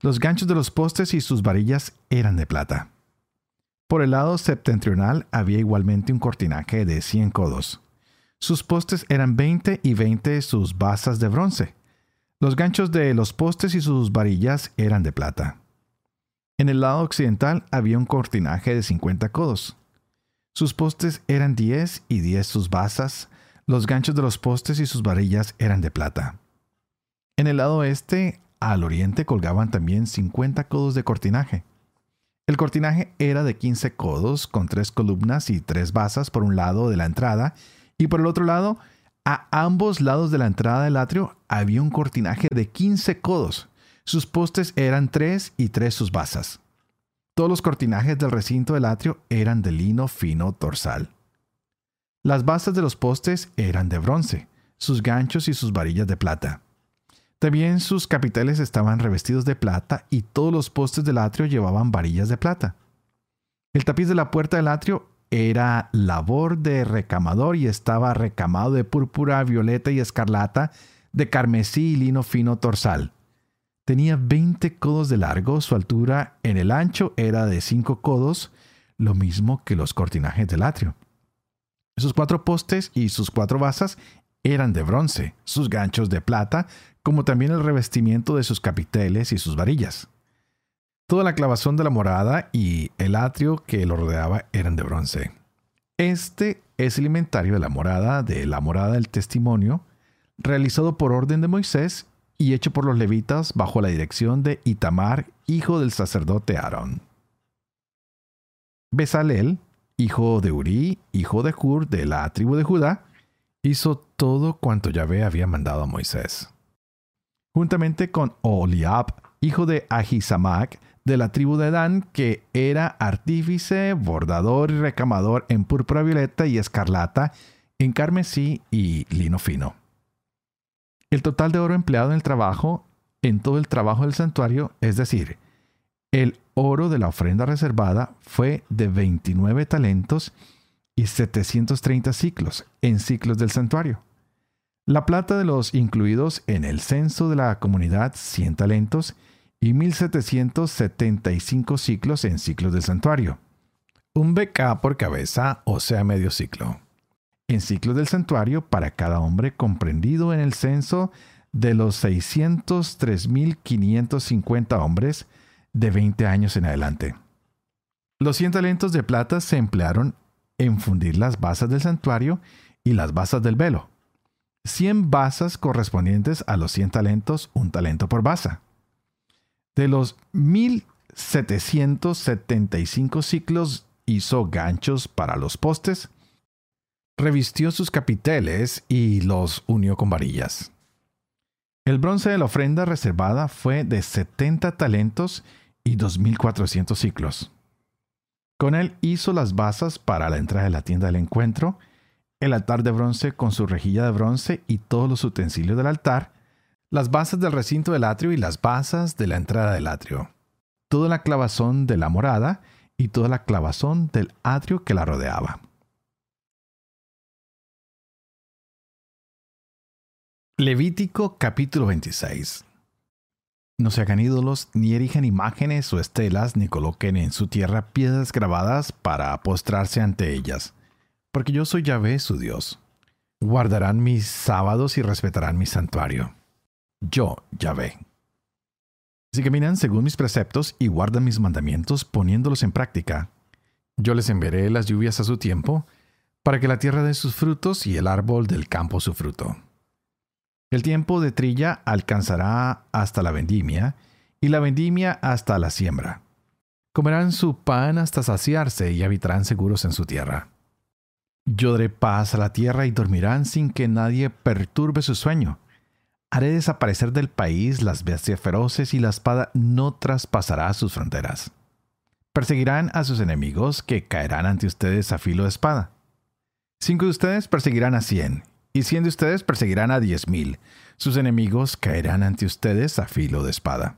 los 0.00 0.20
ganchos 0.20 0.46
de 0.46 0.54
los 0.54 0.70
postes 0.70 1.12
y 1.12 1.20
sus 1.20 1.42
varillas 1.42 1.92
eran 2.08 2.36
de 2.36 2.46
plata. 2.46 2.90
Por 3.88 4.02
el 4.02 4.12
lado 4.12 4.38
septentrional 4.38 5.26
había 5.32 5.58
igualmente 5.58 6.12
un 6.12 6.18
cortinaje 6.18 6.84
de 6.84 7.00
100 7.00 7.30
codos. 7.30 7.80
Sus 8.38 8.62
postes 8.62 9.04
eran 9.08 9.36
20 9.36 9.80
y 9.82 9.94
20 9.94 10.40
sus 10.42 10.78
basas 10.78 11.18
de 11.18 11.28
bronce. 11.28 11.74
Los 12.38 12.54
ganchos 12.54 12.92
de 12.92 13.12
los 13.14 13.32
postes 13.32 13.74
y 13.74 13.80
sus 13.80 14.12
varillas 14.12 14.72
eran 14.76 15.02
de 15.02 15.10
plata. 15.10 15.56
En 16.58 16.68
el 16.68 16.80
lado 16.80 17.00
occidental 17.00 17.64
había 17.72 17.98
un 17.98 18.06
cortinaje 18.06 18.74
de 18.74 18.82
50 18.82 19.30
codos. 19.30 19.76
Sus 20.54 20.74
postes 20.74 21.22
eran 21.26 21.56
10 21.56 22.04
y 22.08 22.20
10 22.20 22.46
sus 22.46 22.70
basas. 22.70 23.28
Los 23.66 23.86
ganchos 23.86 24.14
de 24.14 24.22
los 24.22 24.38
postes 24.38 24.78
y 24.78 24.86
sus 24.86 25.02
varillas 25.02 25.54
eran 25.58 25.80
de 25.80 25.90
plata. 25.90 26.36
En 27.36 27.46
el 27.46 27.56
lado 27.56 27.78
oeste 27.78 28.40
al 28.60 28.84
oriente 28.84 29.24
colgaban 29.24 29.70
también 29.70 30.06
50 30.06 30.68
codos 30.68 30.94
de 30.94 31.04
cortinaje. 31.04 31.64
El 32.46 32.56
cortinaje 32.56 33.12
era 33.18 33.44
de 33.44 33.56
15 33.56 33.94
codos 33.94 34.46
con 34.46 34.68
tres 34.68 34.90
columnas 34.90 35.50
y 35.50 35.60
tres 35.60 35.92
basas 35.92 36.30
por 36.30 36.42
un 36.42 36.56
lado 36.56 36.88
de 36.88 36.96
la 36.96 37.04
entrada 37.04 37.54
y 37.98 38.06
por 38.06 38.20
el 38.20 38.26
otro 38.26 38.44
lado, 38.44 38.78
a 39.24 39.46
ambos 39.50 40.00
lados 40.00 40.30
de 40.30 40.38
la 40.38 40.46
entrada 40.46 40.84
del 40.84 40.96
atrio 40.96 41.36
había 41.48 41.82
un 41.82 41.90
cortinaje 41.90 42.48
de 42.50 42.68
15 42.68 43.20
codos. 43.20 43.68
Sus 44.04 44.24
postes 44.24 44.72
eran 44.76 45.10
tres 45.10 45.52
y 45.58 45.68
tres 45.68 45.94
sus 45.94 46.10
basas. 46.10 46.60
Todos 47.34 47.50
los 47.50 47.60
cortinajes 47.60 48.16
del 48.16 48.30
recinto 48.30 48.72
del 48.72 48.86
atrio 48.86 49.18
eran 49.28 49.60
de 49.60 49.70
lino 49.72 50.08
fino 50.08 50.52
torsal. 50.54 51.10
Las 52.24 52.44
basas 52.44 52.74
de 52.74 52.82
los 52.82 52.96
postes 52.96 53.50
eran 53.56 53.90
de 53.90 53.98
bronce, 53.98 54.48
sus 54.78 55.02
ganchos 55.02 55.48
y 55.48 55.54
sus 55.54 55.72
varillas 55.72 56.06
de 56.06 56.16
plata. 56.16 56.62
También 57.38 57.78
sus 57.78 58.08
capiteles 58.08 58.58
estaban 58.58 58.98
revestidos 58.98 59.44
de 59.44 59.54
plata 59.54 60.06
y 60.10 60.22
todos 60.22 60.52
los 60.52 60.70
postes 60.70 61.04
del 61.04 61.18
atrio 61.18 61.46
llevaban 61.46 61.92
varillas 61.92 62.28
de 62.28 62.36
plata. 62.36 62.74
El 63.72 63.84
tapiz 63.84 64.08
de 64.08 64.16
la 64.16 64.30
puerta 64.30 64.56
del 64.56 64.68
atrio 64.68 65.08
era 65.30 65.88
labor 65.92 66.58
de 66.58 66.84
recamador 66.84 67.54
y 67.54 67.66
estaba 67.66 68.14
recamado 68.14 68.72
de 68.72 68.84
púrpura, 68.84 69.44
violeta 69.44 69.90
y 69.90 70.00
escarlata, 70.00 70.72
de 71.12 71.30
carmesí 71.30 71.92
y 71.92 71.96
lino 71.96 72.22
fino 72.22 72.58
torsal. 72.58 73.12
Tenía 73.84 74.18
20 74.20 74.78
codos 74.78 75.08
de 75.08 75.18
largo, 75.18 75.60
su 75.60 75.74
altura 75.74 76.38
en 76.42 76.56
el 76.56 76.70
ancho 76.72 77.14
era 77.16 77.46
de 77.46 77.60
5 77.60 78.00
codos, 78.00 78.50
lo 78.96 79.14
mismo 79.14 79.62
que 79.64 79.76
los 79.76 79.94
cortinajes 79.94 80.48
del 80.48 80.62
atrio. 80.62 80.94
Sus 81.96 82.12
cuatro 82.12 82.44
postes 82.44 82.90
y 82.94 83.08
sus 83.08 83.30
cuatro 83.30 83.58
basas 83.58 83.98
eran 84.42 84.72
de 84.72 84.82
bronce, 84.82 85.34
sus 85.44 85.68
ganchos 85.68 86.10
de 86.10 86.20
plata, 86.20 86.66
como 87.02 87.24
también 87.24 87.52
el 87.52 87.62
revestimiento 87.62 88.36
de 88.36 88.44
sus 88.44 88.60
capiteles 88.60 89.32
y 89.32 89.38
sus 89.38 89.56
varillas. 89.56 90.08
Toda 91.06 91.24
la 91.24 91.34
clavazón 91.34 91.76
de 91.76 91.84
la 91.84 91.90
morada 91.90 92.50
y 92.52 92.90
el 92.98 93.16
atrio 93.16 93.64
que 93.66 93.86
lo 93.86 93.96
rodeaba 93.96 94.44
eran 94.52 94.76
de 94.76 94.82
bronce. 94.82 95.32
Este 95.96 96.62
es 96.76 96.98
el 96.98 97.06
inventario 97.06 97.54
de 97.54 97.58
la 97.58 97.70
morada, 97.70 98.22
de 98.22 98.46
la 98.46 98.60
morada 98.60 98.92
del 98.92 99.08
testimonio, 99.08 99.80
realizado 100.36 100.96
por 100.96 101.12
orden 101.12 101.40
de 101.40 101.48
Moisés 101.48 102.06
y 102.36 102.54
hecho 102.54 102.70
por 102.72 102.84
los 102.84 102.96
levitas 102.96 103.52
bajo 103.54 103.80
la 103.80 103.88
dirección 103.88 104.42
de 104.42 104.60
Itamar, 104.64 105.26
hijo 105.46 105.80
del 105.80 105.90
sacerdote 105.90 106.56
Aarón. 106.56 107.00
Besalel, 108.90 109.58
hijo 109.96 110.40
de 110.40 110.52
Uri, 110.52 110.98
hijo 111.12 111.42
de 111.42 111.52
Hur 111.56 111.88
de 111.88 112.06
la 112.06 112.30
tribu 112.32 112.54
de 112.54 112.62
Judá, 112.62 113.04
hizo 113.62 113.96
todo 114.16 114.54
cuanto 114.54 114.90
Yahvé 114.90 115.24
había 115.24 115.46
mandado 115.46 115.82
a 115.82 115.86
Moisés 115.86 116.48
juntamente 117.58 118.12
con 118.12 118.34
Oliab, 118.42 119.14
hijo 119.40 119.66
de 119.66 119.84
Ahisamac, 119.88 120.78
de 121.04 121.16
la 121.16 121.32
tribu 121.32 121.56
de 121.56 121.72
Dan, 121.72 122.02
que 122.12 122.44
era 122.52 122.86
artífice, 122.86 123.94
bordador 123.94 124.70
y 124.70 124.78
recamador 124.78 125.44
en 125.48 125.64
púrpura 125.64 126.04
violeta 126.04 126.46
y 126.46 126.56
escarlata, 126.56 127.32
en 127.80 127.92
carmesí 127.92 128.62
y 128.70 129.06
lino 129.12 129.40
fino. 129.40 129.74
El 131.10 131.22
total 131.22 131.50
de 131.50 131.58
oro 131.58 131.74
empleado 131.74 132.10
en 132.10 132.14
el 132.14 132.22
trabajo, 132.22 132.86
en 133.22 133.40
todo 133.40 133.58
el 133.58 133.66
trabajo 133.66 134.02
del 134.02 134.14
santuario, 134.14 134.70
es 134.80 134.96
decir, 134.96 135.36
el 136.12 136.38
oro 136.54 136.88
de 136.88 137.00
la 137.00 137.08
ofrenda 137.08 137.44
reservada 137.44 138.12
fue 138.20 138.62
de 138.68 138.86
29 138.86 139.66
talentos 139.66 140.32
y 140.98 141.06
730 141.06 142.12
ciclos 142.12 142.66
en 142.82 142.98
ciclos 142.98 143.38
del 143.38 143.52
santuario. 143.52 144.02
La 144.84 145.06
plata 145.06 145.38
de 145.38 145.44
los 145.44 145.72
incluidos 145.72 146.42
en 146.48 146.64
el 146.64 146.80
censo 146.80 147.30
de 147.30 147.36
la 147.36 147.60
comunidad 147.60 148.14
100 148.16 148.56
talentos 148.56 149.14
y 149.60 149.74
1775 149.74 151.78
ciclos 151.78 152.24
en 152.24 152.40
ciclos 152.40 152.72
del 152.72 152.82
santuario. 152.82 153.38
Un 154.12 154.34
BK 154.34 154.80
por 154.82 154.96
cabeza, 154.96 155.62
o 155.66 155.78
sea, 155.78 156.02
medio 156.02 156.32
ciclo. 156.32 156.80
En 157.46 157.60
ciclos 157.60 157.94
del 157.94 158.08
santuario 158.08 158.66
para 158.66 158.90
cada 158.90 159.20
hombre 159.20 159.54
comprendido 159.54 160.34
en 160.34 160.40
el 160.40 160.52
censo 160.52 161.12
de 161.52 161.74
los 161.74 162.02
603.550 162.02 164.80
hombres 164.80 165.28
de 165.72 165.92
20 165.92 166.26
años 166.26 166.56
en 166.56 166.64
adelante. 166.64 167.14
Los 168.18 168.36
100 168.36 168.50
talentos 168.50 168.90
de 168.90 169.04
plata 169.04 169.40
se 169.40 169.58
emplearon 169.58 170.16
en 170.58 170.80
fundir 170.80 171.16
las 171.16 171.40
basas 171.40 171.70
del 171.70 171.80
santuario 171.80 172.40
y 172.84 172.92
las 172.92 173.14
basas 173.14 173.42
del 173.42 173.56
velo. 173.56 173.88
100 174.64 175.10
basas 175.10 175.56
correspondientes 175.56 176.44
a 176.46 176.56
los 176.56 176.72
100 176.72 176.90
talentos, 176.90 177.50
un 177.54 177.70
talento 177.70 178.08
por 178.08 178.22
basa. 178.22 178.60
De 179.74 179.88
los 179.88 180.16
1775 180.32 183.22
ciclos 183.22 183.86
hizo 184.06 184.46
ganchos 184.46 185.08
para 185.08 185.36
los 185.36 185.56
postes, 185.56 186.10
revistió 187.16 187.70
sus 187.70 187.90
capiteles 187.90 188.84
y 188.88 189.22
los 189.22 189.64
unió 189.66 189.96
con 189.96 190.10
varillas. 190.10 190.72
El 191.84 191.98
bronce 191.98 192.30
de 192.30 192.38
la 192.38 192.44
ofrenda 192.44 192.84
reservada 192.84 193.48
fue 193.48 193.82
de 193.84 194.02
70 194.02 194.72
talentos 194.72 195.42
y 195.84 195.96
2.400 195.96 196.96
ciclos. 196.96 197.52
Con 198.58 198.74
él 198.74 198.96
hizo 199.00 199.32
las 199.32 199.54
basas 199.54 200.00
para 200.00 200.28
la 200.28 200.36
entrada 200.36 200.64
de 200.64 200.70
la 200.70 200.82
tienda 200.82 201.06
del 201.06 201.14
encuentro, 201.14 201.78
el 202.40 202.52
altar 202.52 202.82
de 202.82 202.90
bronce 202.90 203.32
con 203.32 203.52
su 203.52 203.68
rejilla 203.68 204.04
de 204.04 204.10
bronce 204.10 204.64
y 204.66 204.78
todos 204.78 205.08
los 205.08 205.22
utensilios 205.22 205.76
del 205.76 205.86
altar, 205.86 206.32
las 206.90 207.12
basas 207.12 207.38
del 207.38 207.52
recinto 207.52 207.92
del 207.92 208.02
atrio 208.02 208.32
y 208.32 208.36
las 208.36 208.60
basas 208.60 209.16
de 209.16 209.28
la 209.28 209.36
entrada 209.36 209.72
del 209.74 209.86
atrio, 209.86 210.34
toda 210.88 211.08
la 211.08 211.22
clavazón 211.22 211.86
de 211.86 211.98
la 211.98 212.08
morada 212.08 212.60
y 212.96 213.08
toda 213.08 213.28
la 213.28 213.44
clavazón 213.44 214.08
del 214.08 214.34
atrio 214.42 214.82
que 214.82 214.94
la 214.94 215.04
rodeaba. 215.04 215.60
Levítico 220.56 221.38
capítulo 221.38 221.86
26 221.86 222.67
No 223.78 223.90
se 223.90 224.02
hagan 224.02 224.20
ídolos, 224.20 224.68
ni 224.74 224.94
erijan 224.94 225.24
imágenes 225.24 225.92
o 225.92 226.00
estelas, 226.00 226.56
ni 226.56 226.68
coloquen 226.68 227.16
en 227.16 227.32
su 227.32 227.46
tierra 227.46 227.92
piedras 227.92 228.32
grabadas 228.32 228.92
para 228.92 229.40
postrarse 229.42 230.00
ante 230.00 230.34
ellas, 230.34 230.74
porque 231.32 231.52
yo 231.52 231.64
soy 231.64 231.82
Yahvé 231.82 232.18
su 232.18 232.38
Dios. 232.38 232.80
Guardarán 233.40 234.02
mis 234.02 234.26
sábados 234.26 234.98
y 234.98 235.02
respetarán 235.02 235.56
mi 235.56 235.66
santuario 235.66 236.34
yo, 237.00 237.36
Yahvé. 237.52 237.98
Si 239.32 239.42
caminan 239.42 239.76
según 239.76 240.04
mis 240.04 240.16
preceptos 240.16 240.74
y 240.78 240.88
guardan 240.88 241.24
mis 241.24 241.38
mandamientos 241.38 242.04
poniéndolos 242.04 242.62
en 242.62 242.72
práctica, 242.72 243.30
yo 243.96 244.14
les 244.14 244.30
enviaré 244.30 244.70
las 244.70 244.86
lluvias 244.86 245.20
a 245.20 245.24
su 245.24 245.36
tiempo, 245.36 245.86
para 246.42 246.60
que 246.60 246.68
la 246.68 246.78
tierra 246.78 247.02
dé 247.02 247.14
sus 247.14 247.34
frutos 247.34 247.86
y 247.86 247.96
el 247.96 248.06
árbol 248.06 248.46
del 248.46 248.68
campo 248.68 249.00
su 249.00 249.12
fruto. 249.12 249.56
El 250.70 250.82
tiempo 250.82 251.20
de 251.20 251.32
trilla 251.32 251.80
alcanzará 251.84 252.84
hasta 252.92 253.22
la 253.22 253.30
vendimia, 253.30 253.96
y 254.40 254.48
la 254.48 254.60
vendimia 254.60 255.18
hasta 255.22 255.58
la 255.58 255.70
siembra. 255.70 256.22
Comerán 256.92 257.32
su 257.32 257.58
pan 257.58 257.98
hasta 257.98 258.22
saciarse 258.22 258.92
y 258.92 259.02
habitarán 259.02 259.44
seguros 259.44 259.84
en 259.84 259.92
su 259.92 260.04
tierra. 260.04 260.48
Yo 261.44 261.72
daré 261.72 261.88
paz 261.88 262.34
a 262.34 262.38
la 262.38 262.52
tierra 262.52 262.86
y 262.86 262.90
dormirán 262.90 263.44
sin 263.44 263.70
que 263.70 263.88
nadie 263.88 264.30
perturbe 264.30 265.02
su 265.02 265.14
sueño 265.14 265.58
Haré 266.30 266.52
desaparecer 266.52 267.12
del 267.12 267.28
país 267.28 267.80
las 267.80 268.04
bestias 268.04 268.38
feroces 268.38 268.92
y 268.92 268.98
la 268.98 269.08
espada 269.08 269.50
no 269.54 269.94
traspasará 269.94 270.72
sus 270.74 270.92
fronteras. 270.92 271.52
Perseguirán 272.34 272.90
a 272.92 273.04
sus 273.04 273.20
enemigos 273.20 273.82
que 273.82 274.06
caerán 274.06 274.44
ante 274.44 274.66
ustedes 274.66 275.10
a 275.12 275.18
filo 275.18 275.44
de 275.44 275.48
espada. 275.48 275.90
Cinco 276.80 277.06
de 277.06 277.12
ustedes 277.12 277.48
perseguirán 277.48 277.94
a 277.94 278.02
cien, 278.02 278.44
y 278.72 278.82
cien 278.82 279.02
de 279.02 279.08
ustedes 279.08 279.42
perseguirán 279.42 279.90
a 279.90 280.00
diez 280.00 280.28
mil. 280.28 280.58
Sus 280.96 281.16
enemigos 281.16 281.76
caerán 281.76 282.22
ante 282.22 282.46
ustedes 282.46 282.98
a 282.98 283.06
filo 283.06 283.42
de 283.42 283.50
espada. 283.50 283.96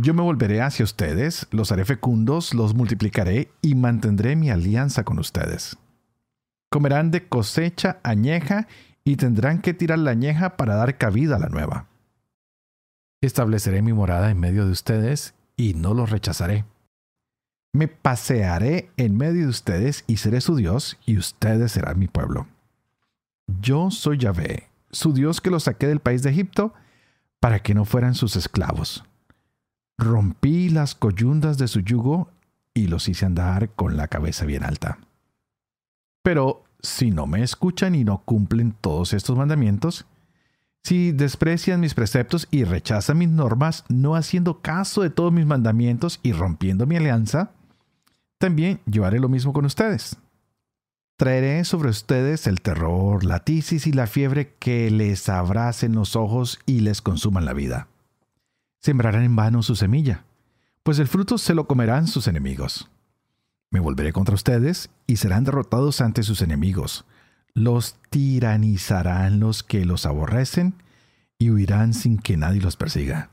Yo 0.00 0.14
me 0.14 0.22
volveré 0.22 0.62
hacia 0.62 0.84
ustedes, 0.84 1.46
los 1.50 1.70
haré 1.70 1.84
fecundos, 1.84 2.54
los 2.54 2.74
multiplicaré 2.74 3.50
y 3.60 3.74
mantendré 3.74 4.36
mi 4.36 4.50
alianza 4.50 5.04
con 5.04 5.18
ustedes. 5.18 5.76
Comerán 6.70 7.10
de 7.10 7.28
cosecha 7.28 7.98
añeja 8.02 8.66
y 9.04 9.16
tendrán 9.16 9.60
que 9.60 9.74
tirar 9.74 9.98
la 9.98 10.12
añeja 10.12 10.56
para 10.56 10.74
dar 10.74 10.96
cabida 10.96 11.36
a 11.36 11.38
la 11.38 11.48
nueva. 11.48 11.86
Estableceré 13.20 13.82
mi 13.82 13.92
morada 13.92 14.30
en 14.30 14.40
medio 14.40 14.64
de 14.64 14.72
ustedes 14.72 15.34
y 15.56 15.74
no 15.74 15.94
los 15.94 16.10
rechazaré. 16.10 16.64
Me 17.74 17.88
pasearé 17.88 18.90
en 18.96 19.16
medio 19.16 19.42
de 19.42 19.48
ustedes 19.48 20.04
y 20.06 20.16
seré 20.16 20.40
su 20.40 20.56
Dios 20.56 20.98
y 21.06 21.18
ustedes 21.18 21.72
serán 21.72 21.98
mi 21.98 22.08
pueblo. 22.08 22.46
Yo 23.46 23.90
soy 23.90 24.18
Yahvé, 24.18 24.68
su 24.90 25.12
Dios 25.12 25.40
que 25.40 25.50
los 25.50 25.64
saqué 25.64 25.86
del 25.86 26.00
país 26.00 26.22
de 26.22 26.30
Egipto 26.30 26.74
para 27.40 27.60
que 27.60 27.74
no 27.74 27.84
fueran 27.84 28.14
sus 28.14 28.36
esclavos. 28.36 29.04
Rompí 29.98 30.68
las 30.68 30.94
coyundas 30.94 31.58
de 31.58 31.68
su 31.68 31.80
yugo 31.80 32.30
y 32.74 32.86
los 32.86 33.08
hice 33.08 33.26
andar 33.26 33.70
con 33.70 33.96
la 33.96 34.08
cabeza 34.08 34.44
bien 34.44 34.64
alta. 34.64 34.98
Pero 36.22 36.64
si 36.80 37.10
no 37.10 37.26
me 37.26 37.42
escuchan 37.42 37.94
y 37.94 38.04
no 38.04 38.22
cumplen 38.24 38.72
todos 38.80 39.12
estos 39.12 39.36
mandamientos, 39.36 40.06
si 40.84 41.12
desprecian 41.12 41.80
mis 41.80 41.94
preceptos 41.94 42.48
y 42.50 42.64
rechazan 42.64 43.18
mis 43.18 43.28
normas, 43.28 43.84
no 43.88 44.16
haciendo 44.16 44.60
caso 44.60 45.02
de 45.02 45.10
todos 45.10 45.32
mis 45.32 45.46
mandamientos 45.46 46.18
y 46.22 46.32
rompiendo 46.32 46.86
mi 46.86 46.96
alianza, 46.96 47.52
también 48.38 48.80
yo 48.86 49.04
haré 49.04 49.20
lo 49.20 49.28
mismo 49.28 49.52
con 49.52 49.64
ustedes. 49.64 50.16
Traeré 51.22 51.64
sobre 51.64 51.88
ustedes 51.88 52.48
el 52.48 52.60
terror, 52.60 53.22
la 53.22 53.44
tisis 53.44 53.86
y 53.86 53.92
la 53.92 54.08
fiebre 54.08 54.56
que 54.58 54.90
les 54.90 55.28
abracen 55.28 55.94
los 55.94 56.16
ojos 56.16 56.58
y 56.66 56.80
les 56.80 57.00
consuman 57.00 57.44
la 57.44 57.52
vida. 57.52 57.86
Sembrarán 58.80 59.22
en 59.22 59.36
vano 59.36 59.62
su 59.62 59.76
semilla, 59.76 60.24
pues 60.82 60.98
el 60.98 61.06
fruto 61.06 61.38
se 61.38 61.54
lo 61.54 61.68
comerán 61.68 62.08
sus 62.08 62.26
enemigos. 62.26 62.90
Me 63.70 63.78
volveré 63.78 64.12
contra 64.12 64.34
ustedes 64.34 64.90
y 65.06 65.14
serán 65.14 65.44
derrotados 65.44 66.00
ante 66.00 66.24
sus 66.24 66.42
enemigos. 66.42 67.04
Los 67.54 67.94
tiranizarán 68.10 69.38
los 69.38 69.62
que 69.62 69.84
los 69.84 70.06
aborrecen 70.06 70.74
y 71.38 71.50
huirán 71.50 71.94
sin 71.94 72.18
que 72.18 72.36
nadie 72.36 72.60
los 72.60 72.76
persiga. 72.76 73.30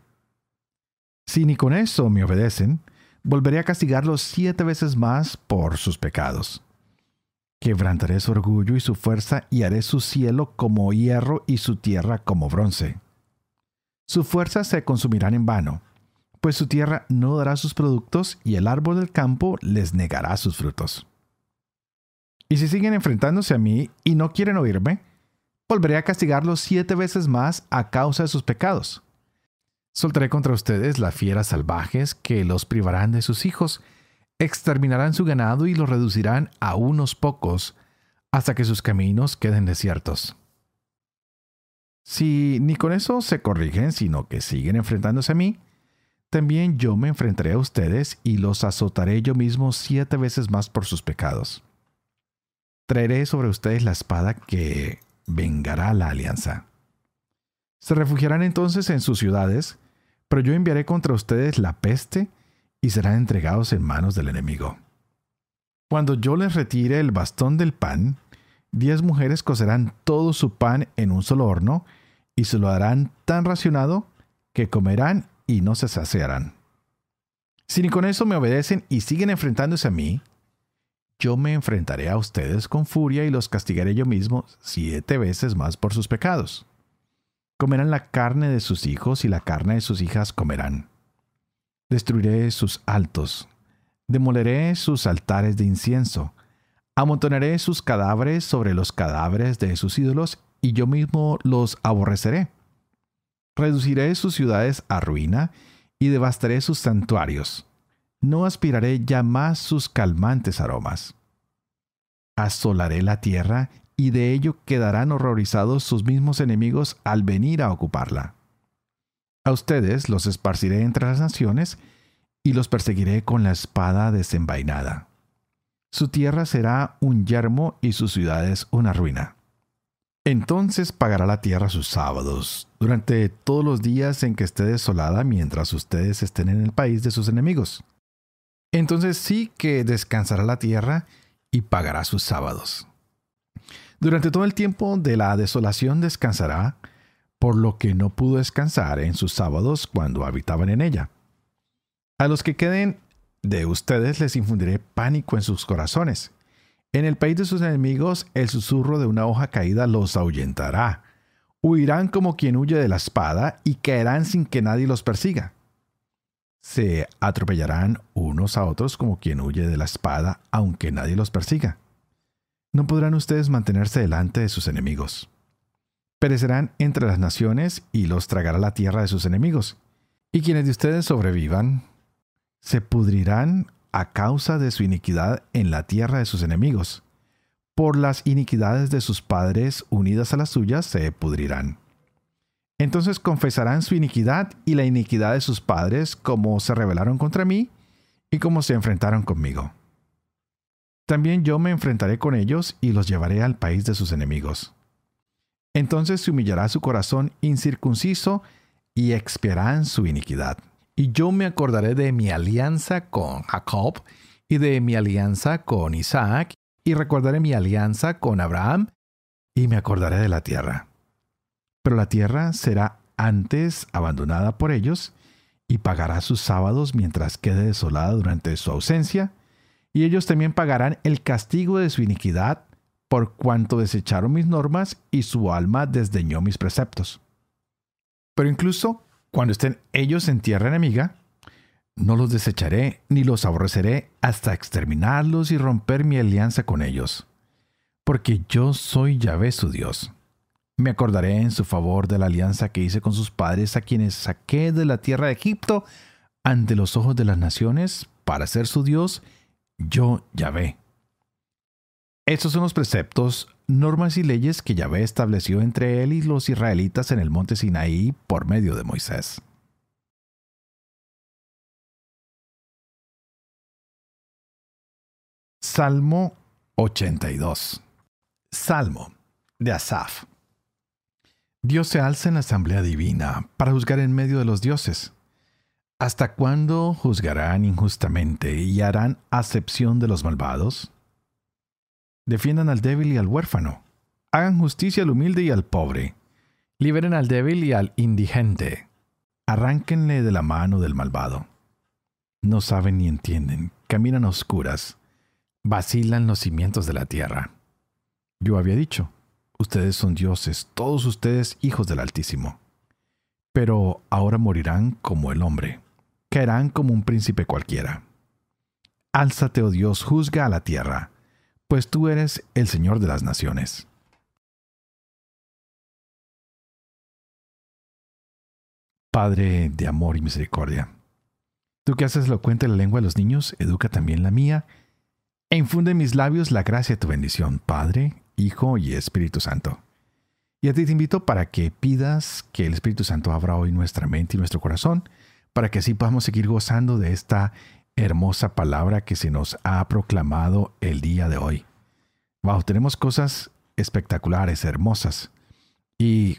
Si 1.25 1.43
ni 1.43 1.55
con 1.55 1.74
eso 1.74 2.08
me 2.12 2.24
obedecen, 2.24 2.81
volveré 3.24 3.58
a 3.58 3.63
castigarlos 3.63 4.22
siete 4.22 4.63
veces 4.63 4.96
más 4.96 5.38
por 5.38 5.77
sus 5.77 5.98
pecados. 5.98 6.62
Quebrantaré 7.59 8.19
su 8.19 8.31
orgullo 8.31 8.75
y 8.75 8.79
su 8.79 8.95
fuerza 8.95 9.45
y 9.49 9.63
haré 9.63 9.81
su 9.81 9.99
cielo 9.99 10.53
como 10.55 10.93
hierro 10.93 11.43
y 11.45 11.57
su 11.57 11.75
tierra 11.75 12.19
como 12.19 12.49
bronce. 12.49 12.97
Su 14.07 14.23
fuerza 14.23 14.63
se 14.63 14.83
consumirán 14.83 15.33
en 15.33 15.45
vano, 15.45 15.81
pues 16.41 16.55
su 16.55 16.67
tierra 16.67 17.05
no 17.09 17.37
dará 17.37 17.57
sus 17.57 17.73
productos 17.73 18.39
y 18.43 18.55
el 18.55 18.67
árbol 18.67 18.95
del 18.99 19.11
campo 19.11 19.57
les 19.61 19.93
negará 19.93 20.37
sus 20.37 20.57
frutos. 20.57 21.05
Y 22.47 22.57
si 22.57 22.67
siguen 22.67 22.93
enfrentándose 22.93 23.53
a 23.53 23.59
mí 23.59 23.91
y 24.03 24.15
no 24.15 24.31
quieren 24.31 24.57
oírme, 24.57 25.01
volveré 25.67 25.97
a 25.97 26.03
castigarlos 26.03 26.61
siete 26.61 26.95
veces 26.95 27.27
más 27.27 27.67
a 27.69 27.91
causa 27.91 28.23
de 28.23 28.29
sus 28.29 28.41
pecados. 28.41 29.03
Soltaré 29.93 30.29
contra 30.29 30.53
ustedes 30.53 30.97
las 30.97 31.13
fieras 31.13 31.47
salvajes 31.47 32.15
que 32.15 32.45
los 32.45 32.65
privarán 32.65 33.11
de 33.11 33.21
sus 33.21 33.45
hijos, 33.45 33.81
exterminarán 34.39 35.13
su 35.13 35.25
ganado 35.25 35.67
y 35.67 35.75
los 35.75 35.89
reducirán 35.89 36.50
a 36.60 36.75
unos 36.75 37.13
pocos, 37.13 37.75
hasta 38.31 38.55
que 38.55 38.63
sus 38.63 38.81
caminos 38.81 39.36
queden 39.36 39.65
desiertos. 39.65 40.36
Si 42.03 42.58
ni 42.62 42.75
con 42.75 42.93
eso 42.93 43.22
se 43.22 43.41
corrigen, 43.41 43.91
sino 43.91 44.27
que 44.27 44.41
siguen 44.41 44.75
enfrentándose 44.75 45.34
a 45.34 45.36
mí, 45.36 45.60
también 46.29 46.77
yo 46.77 46.96
me 46.96 47.08
enfrentaré 47.08 47.53
a 47.53 47.58
ustedes 47.58 48.19
y 48.24 48.38
los 48.38 48.63
azotaré 48.63 49.22
yo 49.22 49.36
mismo 49.36 49.72
siete 49.74 50.15
veces 50.15 50.50
más 50.50 50.69
por 50.69 50.86
sus 50.86 51.01
pecados. 51.01 51.63
Traeré 52.86 53.25
sobre 53.25 53.50
ustedes 53.50 53.84
la 53.84 53.91
espada 53.91 54.34
que 54.34 55.00
vengará 55.27 55.93
la 55.93 56.10
alianza. 56.10 56.65
Se 57.79 57.96
refugiarán 57.96 58.43
entonces 58.43 58.89
en 58.89 59.01
sus 59.01 59.19
ciudades, 59.19 59.79
pero 60.27 60.41
yo 60.41 60.53
enviaré 60.53 60.86
contra 60.86 61.13
ustedes 61.13 61.58
la 61.58 61.79
peste 61.79 62.29
y 62.81 62.91
serán 62.91 63.15
entregados 63.15 63.74
en 63.74 63.81
manos 63.81 64.15
del 64.15 64.29
enemigo. 64.29 64.77
Cuando 65.89 66.13
yo 66.13 66.36
les 66.36 66.53
retire 66.53 67.00
el 67.00 67.12
bastón 67.12 67.57
del 67.57 67.74
pan, 67.74 68.17
diez 68.71 69.01
mujeres 69.01 69.43
cocerán 69.43 69.93
todo 70.03 70.33
su 70.33 70.55
pan 70.55 70.88
en 70.98 71.12
un 71.12 71.24
solo 71.24 71.45
horno 71.45 71.86
y 72.36 72.45
se 72.45 72.59
lo 72.59 72.69
harán 72.69 73.12
tan 73.25 73.45
racionado 73.45 74.07
que 74.53 74.69
comerán 74.69 75.27
y 75.48 75.62
no 75.62 75.75
se 75.75 75.88
saciarán. 75.88 76.53
Si 77.67 77.81
ni 77.81 77.89
con 77.89 78.05
eso 78.05 78.25
me 78.25 78.36
obedecen 78.36 78.83
y 78.89 79.01
siguen 79.01 79.29
enfrentándose 79.29 79.88
a 79.88 79.91
mí, 79.91 80.21
yo 81.19 81.38
me 81.38 81.53
enfrentaré 81.53 82.09
a 82.09 82.17
ustedes 82.17 82.67
con 82.67 82.86
furia 82.86 83.25
y 83.25 83.29
los 83.29 83.50
castigaré 83.50 83.93
yo 83.93 84.05
mismo 84.05 84.45
siete 84.59 85.17
veces 85.17 85.55
más 85.55 85.75
por 85.77 85.93
sus 85.93 86.07
pecados. 86.07 86.65
Comerán 87.57 87.91
la 87.91 88.09
carne 88.09 88.48
de 88.50 88.59
sus 88.59 88.86
hijos 88.88 89.25
y 89.25 89.27
la 89.27 89.41
carne 89.41 89.75
de 89.75 89.81
sus 89.81 90.01
hijas 90.01 90.33
comerán. 90.33 90.88
Destruiré 91.89 92.51
sus 92.51 92.81
altos, 92.86 93.48
demoleré 94.08 94.75
sus 94.75 95.08
altares 95.08 95.58
de 95.58 95.65
incienso, 95.65 96.34
amontonaré 96.96 97.58
sus 97.60 97.81
cadáveres 97.81 98.43
sobre 98.43 98.74
los 98.74 98.91
cadáveres 98.91 99.60
de 99.60 99.75
sus 99.75 99.98
ídolos 99.98 100.39
y 100.62 100.74
yo 100.74 100.88
mismo 100.88 101.39
los 101.43 101.77
aborreceré. 101.84 102.50
Reduciré 103.55 104.13
sus 104.15 104.36
ciudades 104.36 104.84
a 104.88 105.00
ruina 105.00 105.51
y 105.98 106.10
devastaré 106.10 106.62
sus 106.62 106.79
santuarios 106.79 107.65
no 108.22 108.46
aspiraré 108.46 109.05
ya 109.05 109.24
más 109.24 109.60
sus 109.60 109.89
calmantes 109.89 110.60
aromas. 110.60 111.15
Asolaré 112.36 113.01
la 113.01 113.22
tierra 113.22 113.69
y 113.96 114.12
de 114.12 114.34
ello 114.34 114.58
quedarán 114.65 115.12
horrorizados 115.12 115.84
sus 115.84 116.03
mismos 116.03 116.39
enemigos 116.39 116.98
al 117.03 117.24
venir 117.24 117.62
a 117.62 117.72
ocuparla. 117.72 118.36
A 119.49 119.51
ustedes 119.51 120.09
los 120.09 120.27
esparciré 120.27 120.83
entre 120.83 121.07
las 121.07 121.19
naciones 121.19 121.79
y 122.43 122.53
los 122.53 122.67
perseguiré 122.67 123.23
con 123.23 123.41
la 123.43 123.51
espada 123.51 124.11
desenvainada. 124.11 125.07
Su 125.91 126.09
tierra 126.09 126.45
será 126.45 126.97
un 126.99 127.25
yermo 127.25 127.79
y 127.81 127.93
sus 127.93 128.13
ciudades 128.13 128.67
una 128.69 128.93
ruina. 128.93 129.35
Entonces 130.23 130.91
pagará 130.91 131.25
la 131.25 131.41
tierra 131.41 131.69
sus 131.69 131.87
sábados, 131.87 132.67
durante 132.79 133.29
todos 133.29 133.65
los 133.65 133.81
días 133.81 134.21
en 134.21 134.35
que 134.35 134.43
esté 134.43 134.65
desolada 134.65 135.23
mientras 135.23 135.73
ustedes 135.73 136.21
estén 136.21 136.49
en 136.49 136.61
el 136.61 136.71
país 136.71 137.01
de 137.01 137.09
sus 137.09 137.27
enemigos 137.27 137.83
entonces 138.71 139.17
sí 139.17 139.51
que 139.57 139.83
descansará 139.83 140.43
la 140.43 140.59
tierra 140.59 141.07
y 141.51 141.61
pagará 141.61 142.03
sus 142.03 142.21
sábados. 142.23 142.87
Durante 143.99 144.31
todo 144.31 144.45
el 144.45 144.53
tiempo 144.53 144.97
de 144.97 145.17
la 145.17 145.35
desolación 145.35 146.01
descansará, 146.01 146.77
por 147.39 147.55
lo 147.55 147.77
que 147.77 147.96
no 147.96 148.10
pudo 148.10 148.38
descansar 148.38 149.00
en 149.00 149.13
sus 149.15 149.34
sábados 149.34 149.88
cuando 149.88 150.25
habitaban 150.25 150.69
en 150.69 150.81
ella. 150.81 151.10
A 152.17 152.27
los 152.27 152.43
que 152.43 152.55
queden 152.55 153.00
de 153.41 153.65
ustedes 153.65 154.19
les 154.19 154.36
infundiré 154.36 154.79
pánico 154.79 155.38
en 155.38 155.41
sus 155.41 155.65
corazones. 155.65 156.31
En 156.91 157.05
el 157.05 157.15
país 157.15 157.38
de 157.38 157.46
sus 157.46 157.62
enemigos 157.62 158.27
el 158.34 158.50
susurro 158.50 159.00
de 159.00 159.08
una 159.08 159.25
hoja 159.25 159.48
caída 159.48 159.88
los 159.88 160.17
ahuyentará. 160.17 161.03
Huirán 161.62 162.10
como 162.10 162.36
quien 162.36 162.58
huye 162.58 162.77
de 162.77 162.88
la 162.88 162.98
espada 162.98 163.60
y 163.63 163.75
caerán 163.75 164.25
sin 164.25 164.46
que 164.46 164.62
nadie 164.62 164.88
los 164.88 165.03
persiga 165.03 165.53
se 166.62 167.08
atropellarán 167.19 168.01
unos 168.13 168.58
a 168.58 168.65
otros 168.65 168.98
como 168.98 169.19
quien 169.19 169.41
huye 169.41 169.67
de 169.67 169.77
la 169.77 169.86
espada, 169.86 170.41
aunque 170.51 170.91
nadie 170.91 171.15
los 171.15 171.31
persiga. 171.31 171.77
No 172.72 172.86
podrán 172.86 173.13
ustedes 173.15 173.50
mantenerse 173.50 174.01
delante 174.01 174.41
de 174.41 174.50
sus 174.50 174.67
enemigos. 174.67 175.29
Perecerán 176.19 176.71
entre 176.77 177.07
las 177.07 177.17
naciones 177.17 177.83
y 177.91 178.07
los 178.07 178.27
tragará 178.27 178.59
la 178.59 178.73
tierra 178.73 179.01
de 179.01 179.07
sus 179.07 179.25
enemigos. 179.25 179.77
Y 180.31 180.41
quienes 180.41 180.65
de 180.65 180.71
ustedes 180.71 181.05
sobrevivan, 181.05 181.83
se 182.59 182.81
pudrirán 182.81 183.71
a 183.91 184.11
causa 184.11 184.57
de 184.59 184.71
su 184.71 184.83
iniquidad 184.83 185.43
en 185.53 185.71
la 185.71 185.88
tierra 185.88 186.19
de 186.19 186.25
sus 186.25 186.43
enemigos. 186.43 187.03
Por 187.73 187.95
las 187.95 188.21
iniquidades 188.25 188.89
de 188.89 189.01
sus 189.01 189.21
padres 189.21 189.86
unidas 189.89 190.34
a 190.34 190.38
las 190.38 190.49
suyas 190.49 190.86
se 190.86 191.12
pudrirán. 191.12 191.77
Entonces 192.77 193.19
confesarán 193.19 193.82
su 193.82 193.95
iniquidad 193.95 194.51
y 194.65 194.75
la 194.75 194.86
iniquidad 194.86 195.34
de 195.34 195.41
sus 195.41 195.62
padres, 195.62 196.15
como 196.15 196.60
se 196.60 196.75
rebelaron 196.75 197.17
contra 197.17 197.45
mí 197.45 197.69
y 198.32 198.39
como 198.39 198.62
se 198.62 198.73
enfrentaron 198.73 199.23
conmigo. 199.23 199.73
También 201.05 201.43
yo 201.43 201.58
me 201.60 201.71
enfrentaré 201.71 202.19
con 202.19 202.36
ellos 202.36 202.77
y 202.82 202.91
los 202.91 203.08
llevaré 203.08 203.41
al 203.41 203.58
país 203.58 203.84
de 203.86 203.95
sus 203.95 204.12
enemigos. 204.12 204.73
Entonces 205.73 206.21
se 206.21 206.32
humillará 206.32 206.67
su 206.69 206.82
corazón 206.82 207.32
incircunciso 207.41 208.41
y 208.95 209.13
expiarán 209.13 209.86
su 209.86 210.05
iniquidad. 210.08 210.58
Y 210.95 211.12
yo 211.12 211.32
me 211.32 211.45
acordaré 211.45 211.95
de 211.95 212.12
mi 212.12 212.29
alianza 212.29 213.10
con 213.10 213.43
Jacob 213.43 214.03
y 214.47 214.58
de 214.58 214.82
mi 214.82 214.95
alianza 214.95 215.60
con 215.63 215.93
Isaac, 215.93 216.53
y 216.84 216.95
recordaré 216.95 217.39
mi 217.39 217.53
alianza 217.53 218.19
con 218.19 218.41
Abraham, 218.41 218.88
y 219.55 219.67
me 219.67 219.77
acordaré 219.77 220.17
de 220.17 220.29
la 220.29 220.41
tierra 220.41 220.89
pero 221.89 221.95
la 221.95 222.08
tierra 222.08 222.53
será 222.53 222.99
antes 223.17 223.88
abandonada 223.91 224.58
por 224.58 224.71
ellos 224.71 225.13
y 225.67 225.79
pagará 225.79 226.21
sus 226.21 226.39
sábados 226.39 226.95
mientras 226.95 227.38
quede 227.38 227.65
desolada 227.65 228.12
durante 228.12 228.55
su 228.58 228.71
ausencia, 228.71 229.32
y 229.93 230.03
ellos 230.03 230.25
también 230.25 230.53
pagarán 230.53 230.99
el 231.03 231.21
castigo 231.21 231.79
de 231.79 231.89
su 231.89 232.03
iniquidad 232.03 232.65
por 233.10 233.34
cuanto 233.34 233.80
desecharon 233.80 234.32
mis 234.32 234.45
normas 234.45 234.98
y 235.12 235.24
su 235.24 235.52
alma 235.52 235.86
desdeñó 235.86 236.41
mis 236.41 236.58
preceptos. 236.58 237.19
Pero 238.36 238.50
incluso 238.50 239.04
cuando 239.32 239.52
estén 239.52 239.80
ellos 239.91 240.30
en 240.30 240.39
tierra 240.39 240.69
enemiga, 240.69 241.15
no 241.95 242.15
los 242.15 242.30
desecharé 242.30 243.02
ni 243.10 243.24
los 243.24 243.43
aborreceré 243.43 244.12
hasta 244.22 244.54
exterminarlos 244.54 245.52
y 245.52 245.58
romper 245.58 246.06
mi 246.06 246.17
alianza 246.17 246.63
con 246.63 246.82
ellos, 246.82 247.28
porque 248.06 248.41
yo 248.48 248.74
soy 248.74 249.17
Yahvé 249.17 249.52
su 249.52 249.69
Dios. 249.69 250.13
Me 250.78 250.91
acordaré 250.91 251.41
en 251.41 251.52
su 251.52 251.65
favor 251.65 252.08
de 252.08 252.17
la 252.17 252.28
alianza 252.28 252.69
que 252.69 252.82
hice 252.82 253.02
con 253.02 253.12
sus 253.12 253.32
padres 253.32 253.76
a 253.76 253.82
quienes 253.82 254.13
saqué 254.13 254.72
de 254.72 254.86
la 254.86 255.00
tierra 255.00 255.28
de 255.28 255.34
Egipto 255.34 255.84
ante 256.43 256.76
los 256.76 256.95
ojos 256.95 257.17
de 257.17 257.26
las 257.26 257.38
naciones 257.38 258.08
para 258.24 258.48
ser 258.48 258.65
su 258.65 258.84
Dios, 258.84 259.22
yo 259.78 260.26
Yahvé. 260.34 260.78
Estos 262.29 262.51
son 262.51 262.61
los 262.61 262.75
preceptos, 262.75 263.49
normas 263.65 264.15
y 264.17 264.21
leyes 264.21 264.61
que 264.61 264.75
Yahvé 264.75 265.01
estableció 265.01 265.61
entre 265.61 266.03
él 266.03 266.13
y 266.13 266.21
los 266.21 266.47
israelitas 266.47 267.09
en 267.09 267.17
el 267.17 267.31
monte 267.31 267.55
Sinaí 267.55 268.13
por 268.27 268.45
medio 268.45 268.75
de 268.75 268.83
Moisés. 268.83 269.41
Salmo 275.59 276.37
82 276.75 277.81
Salmo 278.51 279.11
de 279.57 279.71
Asaf 279.71 280.25
Dios 281.63 281.87
se 281.87 281.99
alza 281.99 282.29
en 282.29 282.35
la 282.35 282.41
asamblea 282.41 282.83
divina 282.83 283.49
para 283.57 283.71
juzgar 283.71 283.97
en 283.97 284.13
medio 284.13 284.37
de 284.37 284.45
los 284.45 284.61
dioses. 284.61 285.13
¿Hasta 285.99 286.35
cuándo 286.35 286.93
juzgarán 286.93 287.65
injustamente 287.65 288.55
y 288.55 288.81
harán 288.81 289.17
acepción 289.31 289.97
de 289.97 290.07
los 290.07 290.23
malvados? 290.23 290.91
Defiendan 292.29 292.69
al 292.69 292.81
débil 292.81 293.11
y 293.11 293.17
al 293.17 293.25
huérfano. 293.25 293.81
Hagan 294.31 294.59
justicia 294.59 295.01
al 295.01 295.09
humilde 295.09 295.41
y 295.41 295.49
al 295.49 295.65
pobre. 295.65 296.13
Liberen 296.77 297.15
al 297.15 297.27
débil 297.27 297.63
y 297.63 297.73
al 297.73 297.91
indigente. 297.95 298.87
Arránquenle 299.47 300.21
de 300.21 300.31
la 300.31 300.43
mano 300.43 300.79
del 300.79 300.93
malvado. 300.93 301.47
No 302.43 302.61
saben 302.61 302.99
ni 302.99 303.07
entienden, 303.07 303.71
caminan 303.87 304.25
a 304.25 304.29
oscuras, 304.29 304.99
vacilan 305.63 306.27
los 306.27 306.37
cimientos 306.37 306.85
de 306.85 306.93
la 306.93 307.05
tierra. 307.07 307.49
Yo 308.39 308.59
había 308.59 308.75
dicho, 308.75 309.09
Ustedes 309.57 309.95
son 309.95 310.13
dioses, 310.13 310.69
todos 310.75 311.05
ustedes 311.05 311.57
hijos 311.61 311.87
del 311.87 311.99
Altísimo. 311.99 312.59
Pero 313.53 314.03
ahora 314.11 314.37
morirán 314.37 314.91
como 315.01 315.31
el 315.31 315.41
hombre, 315.41 315.79
caerán 316.29 316.69
como 316.69 316.93
un 316.93 317.01
príncipe 317.01 317.47
cualquiera. 317.47 318.03
Álzate, 319.13 319.63
oh 319.63 319.71
Dios, 319.71 320.03
juzga 320.03 320.45
a 320.45 320.49
la 320.49 320.63
tierra, 320.63 321.09
pues 321.69 321.88
tú 321.88 322.08
eres 322.08 322.43
el 322.55 322.67
Señor 322.67 322.99
de 322.99 323.08
las 323.08 323.21
naciones. 323.21 323.88
Padre 329.12 329.69
de 329.69 329.88
amor 329.88 330.17
y 330.17 330.21
misericordia, 330.21 330.89
tú 331.86 331.95
que 331.95 332.05
haces 332.05 332.25
elocuente 332.25 332.67
la 332.67 332.75
lengua 332.75 332.99
de 332.99 333.05
los 333.05 333.17
niños, 333.17 333.55
educa 333.60 333.88
también 333.88 334.23
la 334.23 334.32
mía, 334.32 334.65
e 335.51 335.58
infunde 335.58 335.91
en 335.91 335.97
mis 335.97 336.15
labios 336.15 336.51
la 336.51 336.63
gracia 336.63 336.95
de 336.95 336.99
tu 336.99 337.08
bendición, 337.08 337.60
Padre, 337.60 338.15
Hijo 338.36 338.77
y 338.77 338.93
Espíritu 338.93 339.39
Santo. 339.39 339.79
Y 340.62 340.69
a 340.69 340.73
ti 340.73 340.86
te 340.86 340.91
invito 340.91 341.25
para 341.25 341.51
que 341.51 341.71
pidas 341.71 342.45
que 342.51 342.65
el 342.65 342.73
Espíritu 342.73 343.03
Santo 343.03 343.32
abra 343.32 343.55
hoy 343.55 343.71
nuestra 343.71 344.08
mente 344.08 344.38
y 344.38 344.39
nuestro 344.39 344.60
corazón, 344.60 345.08
para 345.53 345.69
que 345.69 345.79
así 345.79 345.93
podamos 345.93 346.23
seguir 346.23 346.47
gozando 346.47 346.97
de 346.97 347.13
esta 347.13 347.53
hermosa 347.99 348.55
palabra 348.55 349.01
que 349.01 349.15
se 349.15 349.29
nos 349.29 349.57
ha 349.63 349.88
proclamado 349.88 350.73
el 350.81 351.01
día 351.01 351.27
de 351.27 351.38
hoy. 351.38 351.65
Wow, 352.43 352.63
tenemos 352.63 352.95
cosas 352.95 353.51
espectaculares, 353.75 354.63
hermosas. 354.63 355.31
Y 355.97 356.38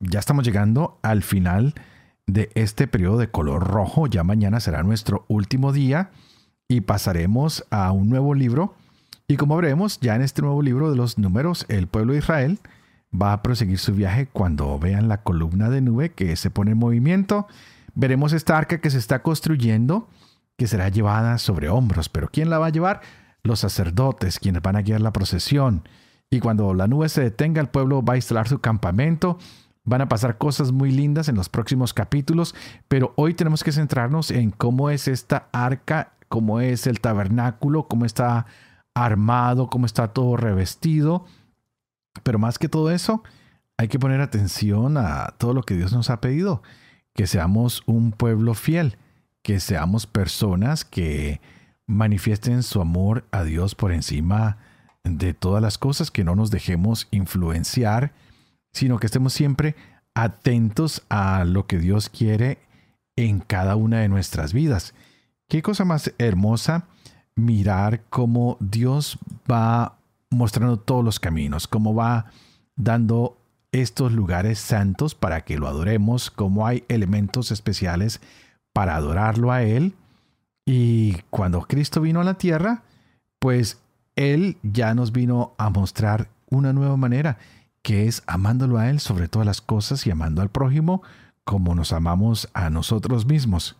ya 0.00 0.18
estamos 0.18 0.44
llegando 0.44 0.98
al 1.02 1.22
final 1.22 1.74
de 2.26 2.50
este 2.54 2.86
periodo 2.86 3.18
de 3.18 3.30
color 3.30 3.68
rojo. 3.68 4.06
Ya 4.06 4.24
mañana 4.24 4.60
será 4.60 4.82
nuestro 4.82 5.26
último 5.28 5.72
día 5.72 6.10
y 6.66 6.80
pasaremos 6.80 7.66
a 7.70 7.92
un 7.92 8.08
nuevo 8.08 8.34
libro. 8.34 8.74
Y 9.28 9.36
como 9.36 9.56
veremos, 9.56 10.00
ya 10.00 10.16
en 10.16 10.22
este 10.22 10.40
nuevo 10.40 10.62
libro 10.62 10.90
de 10.90 10.96
los 10.96 11.18
números, 11.18 11.66
el 11.68 11.88
pueblo 11.88 12.14
de 12.14 12.20
Israel 12.20 12.58
va 13.14 13.34
a 13.34 13.42
proseguir 13.42 13.78
su 13.78 13.92
viaje 13.94 14.26
cuando 14.32 14.78
vean 14.78 15.08
la 15.08 15.22
columna 15.22 15.68
de 15.68 15.82
nube 15.82 16.10
que 16.10 16.34
se 16.36 16.50
pone 16.50 16.70
en 16.70 16.78
movimiento. 16.78 17.46
Veremos 17.94 18.32
esta 18.32 18.56
arca 18.56 18.80
que 18.80 18.88
se 18.88 18.96
está 18.96 19.22
construyendo, 19.22 20.08
que 20.56 20.66
será 20.66 20.88
llevada 20.88 21.38
sobre 21.38 21.68
hombros. 21.68 22.08
Pero 22.08 22.28
¿quién 22.32 22.50
la 22.50 22.58
va 22.58 22.66
a 22.66 22.70
llevar? 22.70 23.00
Los 23.42 23.60
sacerdotes, 23.60 24.38
quienes 24.38 24.62
van 24.62 24.76
a 24.76 24.82
guiar 24.82 25.00
la 25.00 25.12
procesión. 25.12 25.88
Y 26.30 26.40
cuando 26.40 26.72
la 26.74 26.86
nube 26.86 27.08
se 27.08 27.22
detenga, 27.22 27.60
el 27.60 27.68
pueblo 27.68 28.02
va 28.02 28.14
a 28.14 28.16
instalar 28.16 28.48
su 28.48 28.60
campamento. 28.60 29.38
Van 29.84 30.00
a 30.00 30.08
pasar 30.08 30.38
cosas 30.38 30.72
muy 30.72 30.92
lindas 30.92 31.28
en 31.28 31.34
los 31.34 31.48
próximos 31.48 31.92
capítulos, 31.92 32.54
pero 32.86 33.12
hoy 33.16 33.34
tenemos 33.34 33.64
que 33.64 33.72
centrarnos 33.72 34.30
en 34.30 34.50
cómo 34.50 34.90
es 34.90 35.08
esta 35.08 35.48
arca, 35.52 36.12
cómo 36.28 36.60
es 36.60 36.86
el 36.86 37.00
tabernáculo, 37.00 37.88
cómo 37.88 38.04
está 38.04 38.46
armado, 38.94 39.68
cómo 39.68 39.86
está 39.86 40.08
todo 40.08 40.36
revestido. 40.36 41.26
Pero 42.22 42.38
más 42.38 42.58
que 42.58 42.68
todo 42.68 42.90
eso, 42.90 43.24
hay 43.76 43.88
que 43.88 43.98
poner 43.98 44.20
atención 44.20 44.96
a 44.96 45.34
todo 45.38 45.54
lo 45.54 45.62
que 45.62 45.74
Dios 45.74 45.92
nos 45.92 46.10
ha 46.10 46.20
pedido, 46.20 46.62
que 47.14 47.26
seamos 47.26 47.82
un 47.86 48.12
pueblo 48.12 48.54
fiel, 48.54 48.96
que 49.42 49.60
seamos 49.60 50.06
personas 50.06 50.84
que 50.84 51.40
manifiesten 51.86 52.62
su 52.62 52.80
amor 52.80 53.24
a 53.32 53.44
Dios 53.44 53.74
por 53.74 53.92
encima 53.92 54.58
de 55.04 55.34
todas 55.34 55.60
las 55.60 55.78
cosas, 55.78 56.10
que 56.10 56.24
no 56.24 56.36
nos 56.36 56.50
dejemos 56.50 57.08
influenciar, 57.10 58.12
sino 58.72 58.98
que 58.98 59.06
estemos 59.06 59.32
siempre 59.32 59.74
atentos 60.14 61.02
a 61.08 61.44
lo 61.44 61.66
que 61.66 61.78
Dios 61.78 62.08
quiere 62.08 62.58
en 63.16 63.40
cada 63.40 63.76
una 63.76 64.00
de 64.00 64.08
nuestras 64.08 64.52
vidas. 64.52 64.94
Qué 65.48 65.60
cosa 65.62 65.84
más 65.84 66.14
hermosa 66.18 66.86
mirar 67.34 68.04
cómo 68.10 68.56
Dios 68.60 69.18
va 69.50 69.98
mostrando 70.30 70.78
todos 70.78 71.04
los 71.04 71.20
caminos, 71.20 71.66
cómo 71.66 71.94
va 71.94 72.26
dando 72.76 73.38
estos 73.72 74.12
lugares 74.12 74.58
santos 74.58 75.14
para 75.14 75.42
que 75.42 75.58
lo 75.58 75.66
adoremos, 75.66 76.30
cómo 76.30 76.66
hay 76.66 76.84
elementos 76.88 77.50
especiales 77.50 78.20
para 78.72 78.96
adorarlo 78.96 79.52
a 79.52 79.62
Él. 79.62 79.94
Y 80.64 81.14
cuando 81.30 81.62
Cristo 81.62 82.00
vino 82.00 82.20
a 82.20 82.24
la 82.24 82.34
tierra, 82.34 82.82
pues 83.38 83.82
él 84.16 84.58
ya 84.62 84.94
nos 84.94 85.12
vino 85.12 85.54
a 85.58 85.70
mostrar 85.70 86.28
una 86.50 86.72
nueva 86.72 86.96
manera, 86.96 87.38
que 87.82 88.06
es 88.06 88.22
amándolo 88.26 88.78
a 88.78 88.90
Él 88.90 89.00
sobre 89.00 89.28
todas 89.28 89.46
las 89.46 89.60
cosas 89.60 90.06
y 90.06 90.10
amando 90.10 90.42
al 90.42 90.50
prójimo 90.50 91.02
como 91.44 91.74
nos 91.74 91.92
amamos 91.92 92.48
a 92.54 92.70
nosotros 92.70 93.26
mismos. 93.26 93.76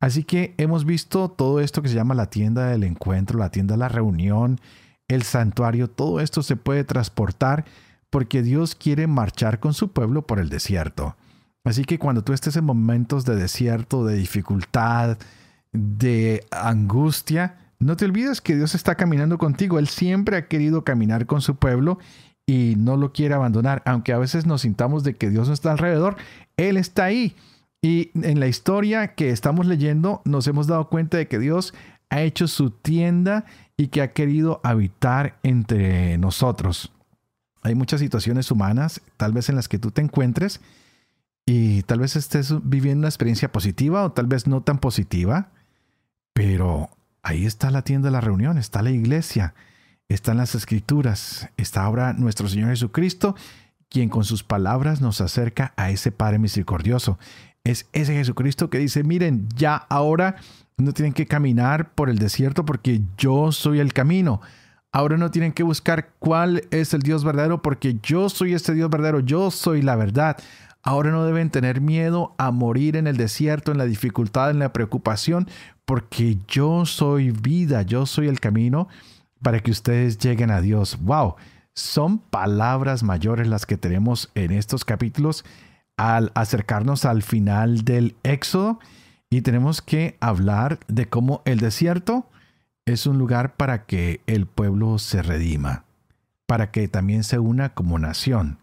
Así 0.00 0.24
que 0.24 0.54
hemos 0.58 0.84
visto 0.84 1.28
todo 1.28 1.60
esto 1.60 1.80
que 1.80 1.88
se 1.88 1.94
llama 1.94 2.14
la 2.14 2.28
tienda 2.28 2.66
del 2.66 2.82
encuentro, 2.82 3.38
la 3.38 3.50
tienda 3.50 3.74
de 3.74 3.78
la 3.78 3.88
reunión, 3.88 4.60
el 5.06 5.22
santuario, 5.22 5.88
todo 5.88 6.20
esto 6.20 6.42
se 6.42 6.56
puede 6.56 6.82
transportar 6.84 7.64
porque 8.10 8.42
Dios 8.42 8.74
quiere 8.74 9.06
marchar 9.06 9.60
con 9.60 9.74
su 9.74 9.92
pueblo 9.92 10.26
por 10.26 10.40
el 10.40 10.48
desierto. 10.48 11.16
Así 11.64 11.84
que 11.84 11.98
cuando 11.98 12.22
tú 12.22 12.34
estés 12.34 12.56
en 12.56 12.64
momentos 12.64 13.24
de 13.24 13.36
desierto, 13.36 14.04
de 14.04 14.16
dificultad, 14.16 15.16
de 15.72 16.46
angustia, 16.50 17.56
no 17.78 17.96
te 17.96 18.04
olvides 18.04 18.40
que 18.40 18.54
Dios 18.54 18.74
está 18.74 18.94
caminando 18.94 19.38
contigo. 19.38 19.78
Él 19.78 19.88
siempre 19.88 20.36
ha 20.36 20.46
querido 20.46 20.84
caminar 20.84 21.26
con 21.26 21.40
su 21.40 21.56
pueblo 21.56 21.98
y 22.46 22.74
no 22.76 22.96
lo 22.96 23.12
quiere 23.12 23.34
abandonar. 23.34 23.82
Aunque 23.86 24.12
a 24.12 24.18
veces 24.18 24.46
nos 24.46 24.60
sintamos 24.60 25.04
de 25.04 25.14
que 25.14 25.30
Dios 25.30 25.48
no 25.48 25.54
está 25.54 25.72
alrededor, 25.72 26.16
Él 26.58 26.76
está 26.76 27.04
ahí. 27.04 27.34
Y 27.82 28.10
en 28.14 28.40
la 28.40 28.46
historia 28.46 29.14
que 29.14 29.30
estamos 29.30 29.66
leyendo 29.66 30.22
nos 30.24 30.46
hemos 30.46 30.66
dado 30.66 30.88
cuenta 30.88 31.16
de 31.16 31.28
que 31.28 31.38
Dios 31.38 31.74
ha 32.10 32.22
hecho 32.22 32.46
su 32.46 32.70
tienda 32.70 33.46
y 33.76 33.88
que 33.88 34.02
ha 34.02 34.12
querido 34.12 34.60
habitar 34.62 35.38
entre 35.42 36.18
nosotros. 36.18 36.92
Hay 37.62 37.74
muchas 37.74 38.00
situaciones 38.00 38.50
humanas, 38.50 39.00
tal 39.16 39.32
vez 39.32 39.48
en 39.48 39.56
las 39.56 39.68
que 39.68 39.78
tú 39.78 39.90
te 39.90 40.02
encuentres 40.02 40.60
y 41.46 41.82
tal 41.82 42.00
vez 42.00 42.16
estés 42.16 42.54
viviendo 42.62 43.00
una 43.00 43.08
experiencia 43.08 43.52
positiva 43.52 44.04
o 44.04 44.12
tal 44.12 44.26
vez 44.26 44.46
no 44.46 44.62
tan 44.62 44.78
positiva, 44.78 45.50
pero 46.32 46.90
Ahí 47.24 47.46
está 47.46 47.70
la 47.70 47.80
tienda 47.80 48.08
de 48.08 48.12
la 48.12 48.20
reunión, 48.20 48.58
está 48.58 48.82
la 48.82 48.90
iglesia, 48.90 49.54
están 50.10 50.36
las 50.36 50.54
escrituras, 50.54 51.48
está 51.56 51.82
ahora 51.82 52.12
nuestro 52.12 52.48
Señor 52.48 52.68
Jesucristo, 52.68 53.34
quien 53.88 54.10
con 54.10 54.24
sus 54.24 54.44
palabras 54.44 55.00
nos 55.00 55.22
acerca 55.22 55.72
a 55.78 55.90
ese 55.90 56.12
Padre 56.12 56.38
misericordioso. 56.38 57.18
Es 57.64 57.88
ese 57.94 58.12
Jesucristo 58.12 58.68
que 58.68 58.78
dice, 58.78 59.04
miren, 59.04 59.48
ya 59.56 59.74
ahora 59.74 60.36
no 60.76 60.92
tienen 60.92 61.14
que 61.14 61.26
caminar 61.26 61.94
por 61.94 62.10
el 62.10 62.18
desierto 62.18 62.66
porque 62.66 63.00
yo 63.16 63.52
soy 63.52 63.80
el 63.80 63.94
camino. 63.94 64.42
Ahora 64.92 65.16
no 65.16 65.30
tienen 65.30 65.52
que 65.52 65.62
buscar 65.62 66.10
cuál 66.18 66.68
es 66.70 66.92
el 66.92 67.00
Dios 67.00 67.24
verdadero 67.24 67.62
porque 67.62 67.96
yo 68.02 68.28
soy 68.28 68.52
este 68.52 68.74
Dios 68.74 68.90
verdadero, 68.90 69.20
yo 69.20 69.50
soy 69.50 69.80
la 69.80 69.96
verdad. 69.96 70.36
Ahora 70.86 71.10
no 71.10 71.24
deben 71.24 71.48
tener 71.48 71.80
miedo 71.80 72.34
a 72.36 72.50
morir 72.50 72.96
en 72.96 73.06
el 73.06 73.16
desierto, 73.16 73.72
en 73.72 73.78
la 73.78 73.86
dificultad, 73.86 74.50
en 74.50 74.58
la 74.58 74.74
preocupación, 74.74 75.48
porque 75.86 76.36
yo 76.46 76.84
soy 76.84 77.30
vida, 77.30 77.80
yo 77.82 78.04
soy 78.04 78.28
el 78.28 78.38
camino 78.38 78.86
para 79.42 79.60
que 79.60 79.70
ustedes 79.70 80.18
lleguen 80.18 80.50
a 80.50 80.60
Dios. 80.60 80.98
¡Wow! 81.00 81.36
Son 81.72 82.18
palabras 82.18 83.02
mayores 83.02 83.48
las 83.48 83.64
que 83.64 83.78
tenemos 83.78 84.30
en 84.34 84.52
estos 84.52 84.84
capítulos 84.84 85.46
al 85.96 86.30
acercarnos 86.34 87.06
al 87.06 87.22
final 87.22 87.84
del 87.84 88.14
Éxodo 88.22 88.78
y 89.30 89.40
tenemos 89.40 89.80
que 89.80 90.18
hablar 90.20 90.80
de 90.86 91.06
cómo 91.06 91.40
el 91.46 91.60
desierto 91.60 92.28
es 92.84 93.06
un 93.06 93.16
lugar 93.16 93.56
para 93.56 93.86
que 93.86 94.20
el 94.26 94.44
pueblo 94.44 94.98
se 94.98 95.22
redima, 95.22 95.84
para 96.44 96.70
que 96.70 96.88
también 96.88 97.24
se 97.24 97.38
una 97.38 97.70
como 97.70 97.98
nación. 97.98 98.58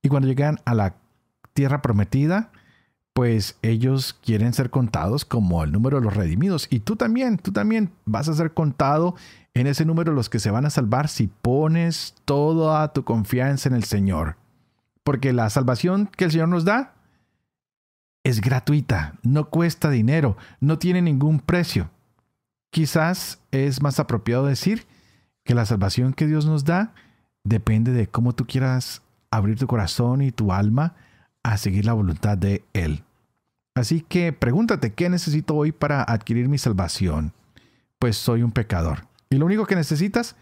Y 0.00 0.08
cuando 0.08 0.28
llegan 0.28 0.60
a 0.64 0.74
la 0.74 0.94
tierra 1.56 1.82
prometida, 1.82 2.52
pues 3.12 3.58
ellos 3.62 4.16
quieren 4.22 4.52
ser 4.52 4.68
contados 4.68 5.24
como 5.24 5.64
el 5.64 5.72
número 5.72 5.98
de 5.98 6.04
los 6.04 6.14
redimidos. 6.14 6.68
Y 6.70 6.80
tú 6.80 6.96
también, 6.96 7.38
tú 7.38 7.50
también 7.50 7.90
vas 8.04 8.28
a 8.28 8.34
ser 8.34 8.52
contado 8.52 9.16
en 9.54 9.66
ese 9.66 9.86
número 9.86 10.12
los 10.12 10.28
que 10.28 10.38
se 10.38 10.50
van 10.50 10.66
a 10.66 10.70
salvar 10.70 11.08
si 11.08 11.28
pones 11.28 12.14
toda 12.26 12.92
tu 12.92 13.04
confianza 13.04 13.70
en 13.70 13.74
el 13.74 13.84
Señor. 13.84 14.36
Porque 15.02 15.32
la 15.32 15.48
salvación 15.48 16.10
que 16.14 16.26
el 16.26 16.30
Señor 16.30 16.48
nos 16.48 16.66
da 16.66 16.94
es 18.22 18.42
gratuita, 18.42 19.14
no 19.22 19.48
cuesta 19.48 19.88
dinero, 19.88 20.36
no 20.60 20.78
tiene 20.78 21.00
ningún 21.00 21.40
precio. 21.40 21.90
Quizás 22.70 23.40
es 23.50 23.80
más 23.80 23.98
apropiado 23.98 24.44
decir 24.44 24.86
que 25.42 25.54
la 25.54 25.64
salvación 25.64 26.12
que 26.12 26.26
Dios 26.26 26.44
nos 26.44 26.64
da 26.64 26.92
depende 27.44 27.92
de 27.92 28.08
cómo 28.08 28.34
tú 28.34 28.46
quieras 28.46 29.00
abrir 29.30 29.58
tu 29.58 29.66
corazón 29.66 30.20
y 30.20 30.32
tu 30.32 30.52
alma 30.52 30.96
a 31.46 31.58
seguir 31.58 31.84
la 31.84 31.92
voluntad 31.92 32.36
de 32.36 32.64
Él. 32.72 33.04
Así 33.76 34.00
que 34.00 34.32
pregúntate, 34.32 34.94
¿qué 34.94 35.08
necesito 35.08 35.54
hoy 35.54 35.70
para 35.70 36.02
adquirir 36.02 36.48
mi 36.48 36.58
salvación? 36.58 37.32
Pues 38.00 38.16
soy 38.16 38.42
un 38.42 38.50
pecador. 38.50 39.06
Y 39.30 39.36
lo 39.36 39.46
único 39.46 39.64
que 39.66 39.76
necesitas 39.76 40.34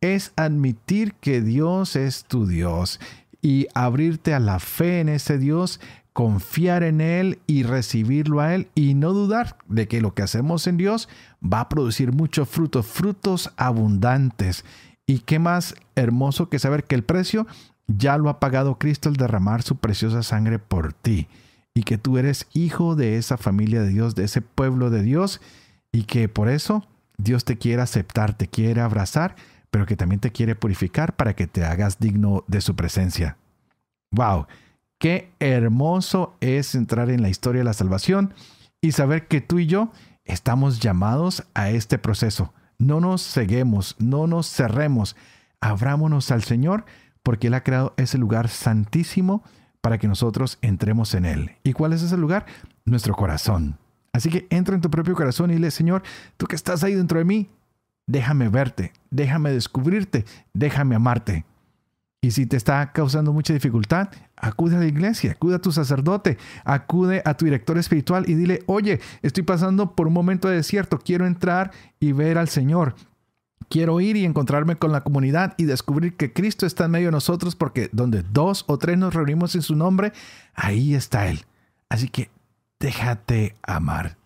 es 0.00 0.32
admitir 0.36 1.12
que 1.14 1.42
Dios 1.42 1.94
es 1.94 2.24
tu 2.24 2.46
Dios 2.46 3.00
y 3.42 3.66
abrirte 3.74 4.32
a 4.32 4.40
la 4.40 4.58
fe 4.58 5.00
en 5.00 5.10
ese 5.10 5.36
Dios, 5.36 5.78
confiar 6.14 6.84
en 6.84 7.02
Él 7.02 7.38
y 7.46 7.62
recibirlo 7.62 8.40
a 8.40 8.54
Él 8.54 8.68
y 8.74 8.94
no 8.94 9.12
dudar 9.12 9.58
de 9.68 9.86
que 9.86 10.00
lo 10.00 10.14
que 10.14 10.22
hacemos 10.22 10.66
en 10.66 10.78
Dios 10.78 11.10
va 11.42 11.60
a 11.60 11.68
producir 11.68 12.12
muchos 12.12 12.48
frutos, 12.48 12.86
frutos 12.86 13.52
abundantes. 13.58 14.64
Y 15.06 15.18
qué 15.18 15.38
más 15.38 15.74
hermoso 15.96 16.48
que 16.48 16.58
saber 16.58 16.84
que 16.84 16.94
el 16.94 17.04
precio 17.04 17.46
ya 17.86 18.18
lo 18.18 18.28
ha 18.28 18.40
pagado 18.40 18.78
Cristo 18.78 19.08
al 19.08 19.16
derramar 19.16 19.62
su 19.62 19.76
preciosa 19.76 20.22
sangre 20.22 20.58
por 20.58 20.92
ti 20.92 21.28
y 21.74 21.82
que 21.82 21.98
tú 21.98 22.18
eres 22.18 22.46
hijo 22.52 22.96
de 22.96 23.16
esa 23.16 23.36
familia 23.36 23.82
de 23.82 23.88
Dios, 23.88 24.14
de 24.14 24.24
ese 24.24 24.40
pueblo 24.40 24.90
de 24.90 25.02
Dios 25.02 25.40
y 25.92 26.04
que 26.04 26.28
por 26.28 26.48
eso 26.48 26.86
Dios 27.18 27.44
te 27.44 27.58
quiere 27.58 27.82
aceptar, 27.82 28.34
te 28.34 28.48
quiere 28.48 28.80
abrazar, 28.80 29.36
pero 29.70 29.86
que 29.86 29.96
también 29.96 30.20
te 30.20 30.32
quiere 30.32 30.54
purificar 30.54 31.14
para 31.16 31.34
que 31.34 31.46
te 31.46 31.64
hagas 31.64 31.98
digno 31.98 32.44
de 32.46 32.60
su 32.60 32.74
presencia. 32.74 33.36
¡Wow! 34.10 34.46
Qué 34.98 35.30
hermoso 35.38 36.36
es 36.40 36.74
entrar 36.74 37.10
en 37.10 37.22
la 37.22 37.28
historia 37.28 37.60
de 37.60 37.66
la 37.66 37.74
salvación 37.74 38.32
y 38.80 38.92
saber 38.92 39.28
que 39.28 39.40
tú 39.40 39.58
y 39.58 39.66
yo 39.66 39.90
estamos 40.24 40.80
llamados 40.80 41.44
a 41.54 41.70
este 41.70 41.98
proceso. 41.98 42.52
No 42.78 43.00
nos 43.00 43.22
ceguemos, 43.22 43.96
no 43.98 44.26
nos 44.26 44.50
cerremos, 44.50 45.16
abrámonos 45.60 46.30
al 46.30 46.42
Señor 46.42 46.84
porque 47.26 47.48
Él 47.48 47.54
ha 47.54 47.64
creado 47.64 47.92
ese 47.96 48.18
lugar 48.18 48.46
santísimo 48.46 49.42
para 49.80 49.98
que 49.98 50.06
nosotros 50.06 50.58
entremos 50.62 51.12
en 51.12 51.24
Él. 51.24 51.50
¿Y 51.64 51.72
cuál 51.72 51.92
es 51.92 52.00
ese 52.00 52.16
lugar? 52.16 52.46
Nuestro 52.84 53.14
corazón. 53.16 53.80
Así 54.12 54.30
que 54.30 54.46
entra 54.48 54.76
en 54.76 54.80
tu 54.80 54.90
propio 54.90 55.16
corazón 55.16 55.50
y 55.50 55.54
dile, 55.54 55.72
Señor, 55.72 56.04
tú 56.36 56.46
que 56.46 56.54
estás 56.54 56.84
ahí 56.84 56.94
dentro 56.94 57.18
de 57.18 57.24
mí, 57.24 57.50
déjame 58.06 58.48
verte, 58.48 58.92
déjame 59.10 59.50
descubrirte, 59.50 60.24
déjame 60.54 60.94
amarte. 60.94 61.44
Y 62.20 62.30
si 62.30 62.46
te 62.46 62.56
está 62.56 62.92
causando 62.92 63.32
mucha 63.32 63.52
dificultad, 63.52 64.08
acude 64.36 64.76
a 64.76 64.78
la 64.78 64.86
iglesia, 64.86 65.32
acude 65.32 65.56
a 65.56 65.60
tu 65.60 65.72
sacerdote, 65.72 66.38
acude 66.64 67.22
a 67.24 67.34
tu 67.34 67.46
director 67.46 67.76
espiritual 67.76 68.24
y 68.28 68.34
dile, 68.34 68.62
oye, 68.66 69.00
estoy 69.22 69.42
pasando 69.42 69.96
por 69.96 70.06
un 70.06 70.12
momento 70.12 70.46
de 70.46 70.54
desierto, 70.54 71.00
quiero 71.00 71.26
entrar 71.26 71.72
y 71.98 72.12
ver 72.12 72.38
al 72.38 72.48
Señor. 72.48 72.94
Quiero 73.68 74.00
ir 74.00 74.16
y 74.16 74.24
encontrarme 74.24 74.76
con 74.76 74.92
la 74.92 75.02
comunidad 75.02 75.54
y 75.56 75.64
descubrir 75.64 76.16
que 76.16 76.32
Cristo 76.32 76.66
está 76.66 76.84
en 76.84 76.92
medio 76.92 77.08
de 77.08 77.12
nosotros 77.12 77.56
porque 77.56 77.88
donde 77.92 78.22
dos 78.22 78.64
o 78.68 78.78
tres 78.78 78.96
nos 78.96 79.14
reunimos 79.14 79.54
en 79.54 79.62
su 79.62 79.74
nombre, 79.74 80.12
ahí 80.54 80.94
está 80.94 81.28
Él. 81.28 81.44
Así 81.88 82.08
que 82.08 82.30
déjate 82.78 83.56
amar, 83.62 84.16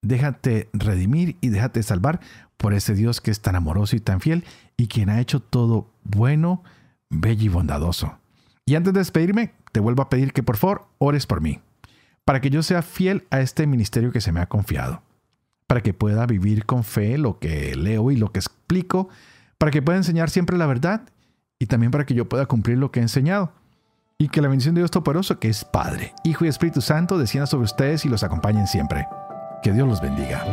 déjate 0.00 0.70
redimir 0.72 1.36
y 1.40 1.48
déjate 1.48 1.82
salvar 1.82 2.20
por 2.56 2.72
ese 2.72 2.94
Dios 2.94 3.20
que 3.20 3.30
es 3.30 3.40
tan 3.40 3.56
amoroso 3.56 3.94
y 3.94 4.00
tan 4.00 4.20
fiel 4.20 4.44
y 4.76 4.88
quien 4.88 5.10
ha 5.10 5.20
hecho 5.20 5.40
todo 5.40 5.90
bueno, 6.04 6.62
bello 7.10 7.44
y 7.44 7.48
bondadoso. 7.48 8.18
Y 8.64 8.74
antes 8.74 8.94
de 8.94 9.00
despedirme, 9.00 9.52
te 9.72 9.80
vuelvo 9.80 10.02
a 10.02 10.08
pedir 10.08 10.32
que 10.32 10.42
por 10.42 10.56
favor 10.56 10.88
ores 10.98 11.26
por 11.26 11.40
mí, 11.40 11.60
para 12.24 12.40
que 12.40 12.50
yo 12.50 12.62
sea 12.62 12.82
fiel 12.82 13.26
a 13.30 13.40
este 13.40 13.66
ministerio 13.66 14.12
que 14.12 14.20
se 14.20 14.32
me 14.32 14.40
ha 14.40 14.46
confiado 14.46 15.02
para 15.68 15.82
que 15.82 15.94
pueda 15.94 16.26
vivir 16.26 16.66
con 16.66 16.82
fe 16.82 17.18
lo 17.18 17.38
que 17.38 17.76
leo 17.76 18.10
y 18.10 18.16
lo 18.16 18.32
que 18.32 18.40
explico, 18.40 19.08
para 19.58 19.70
que 19.70 19.82
pueda 19.82 19.98
enseñar 19.98 20.30
siempre 20.30 20.56
la 20.56 20.66
verdad 20.66 21.02
y 21.60 21.66
también 21.66 21.92
para 21.92 22.06
que 22.06 22.14
yo 22.14 22.28
pueda 22.28 22.46
cumplir 22.46 22.78
lo 22.78 22.90
que 22.90 22.98
he 22.98 23.02
enseñado. 23.02 23.52
Y 24.16 24.30
que 24.30 24.40
la 24.40 24.48
bendición 24.48 24.74
de 24.74 24.80
Dios 24.80 24.90
Todopoderoso, 24.90 25.38
que 25.38 25.48
es 25.48 25.64
Padre, 25.64 26.12
Hijo 26.24 26.44
y 26.44 26.48
Espíritu 26.48 26.80
Santo, 26.80 27.18
descienda 27.18 27.46
sobre 27.46 27.66
ustedes 27.66 28.04
y 28.04 28.08
los 28.08 28.24
acompañen 28.24 28.66
siempre. 28.66 29.06
Que 29.62 29.72
Dios 29.72 29.86
los 29.86 30.00
bendiga. 30.00 30.44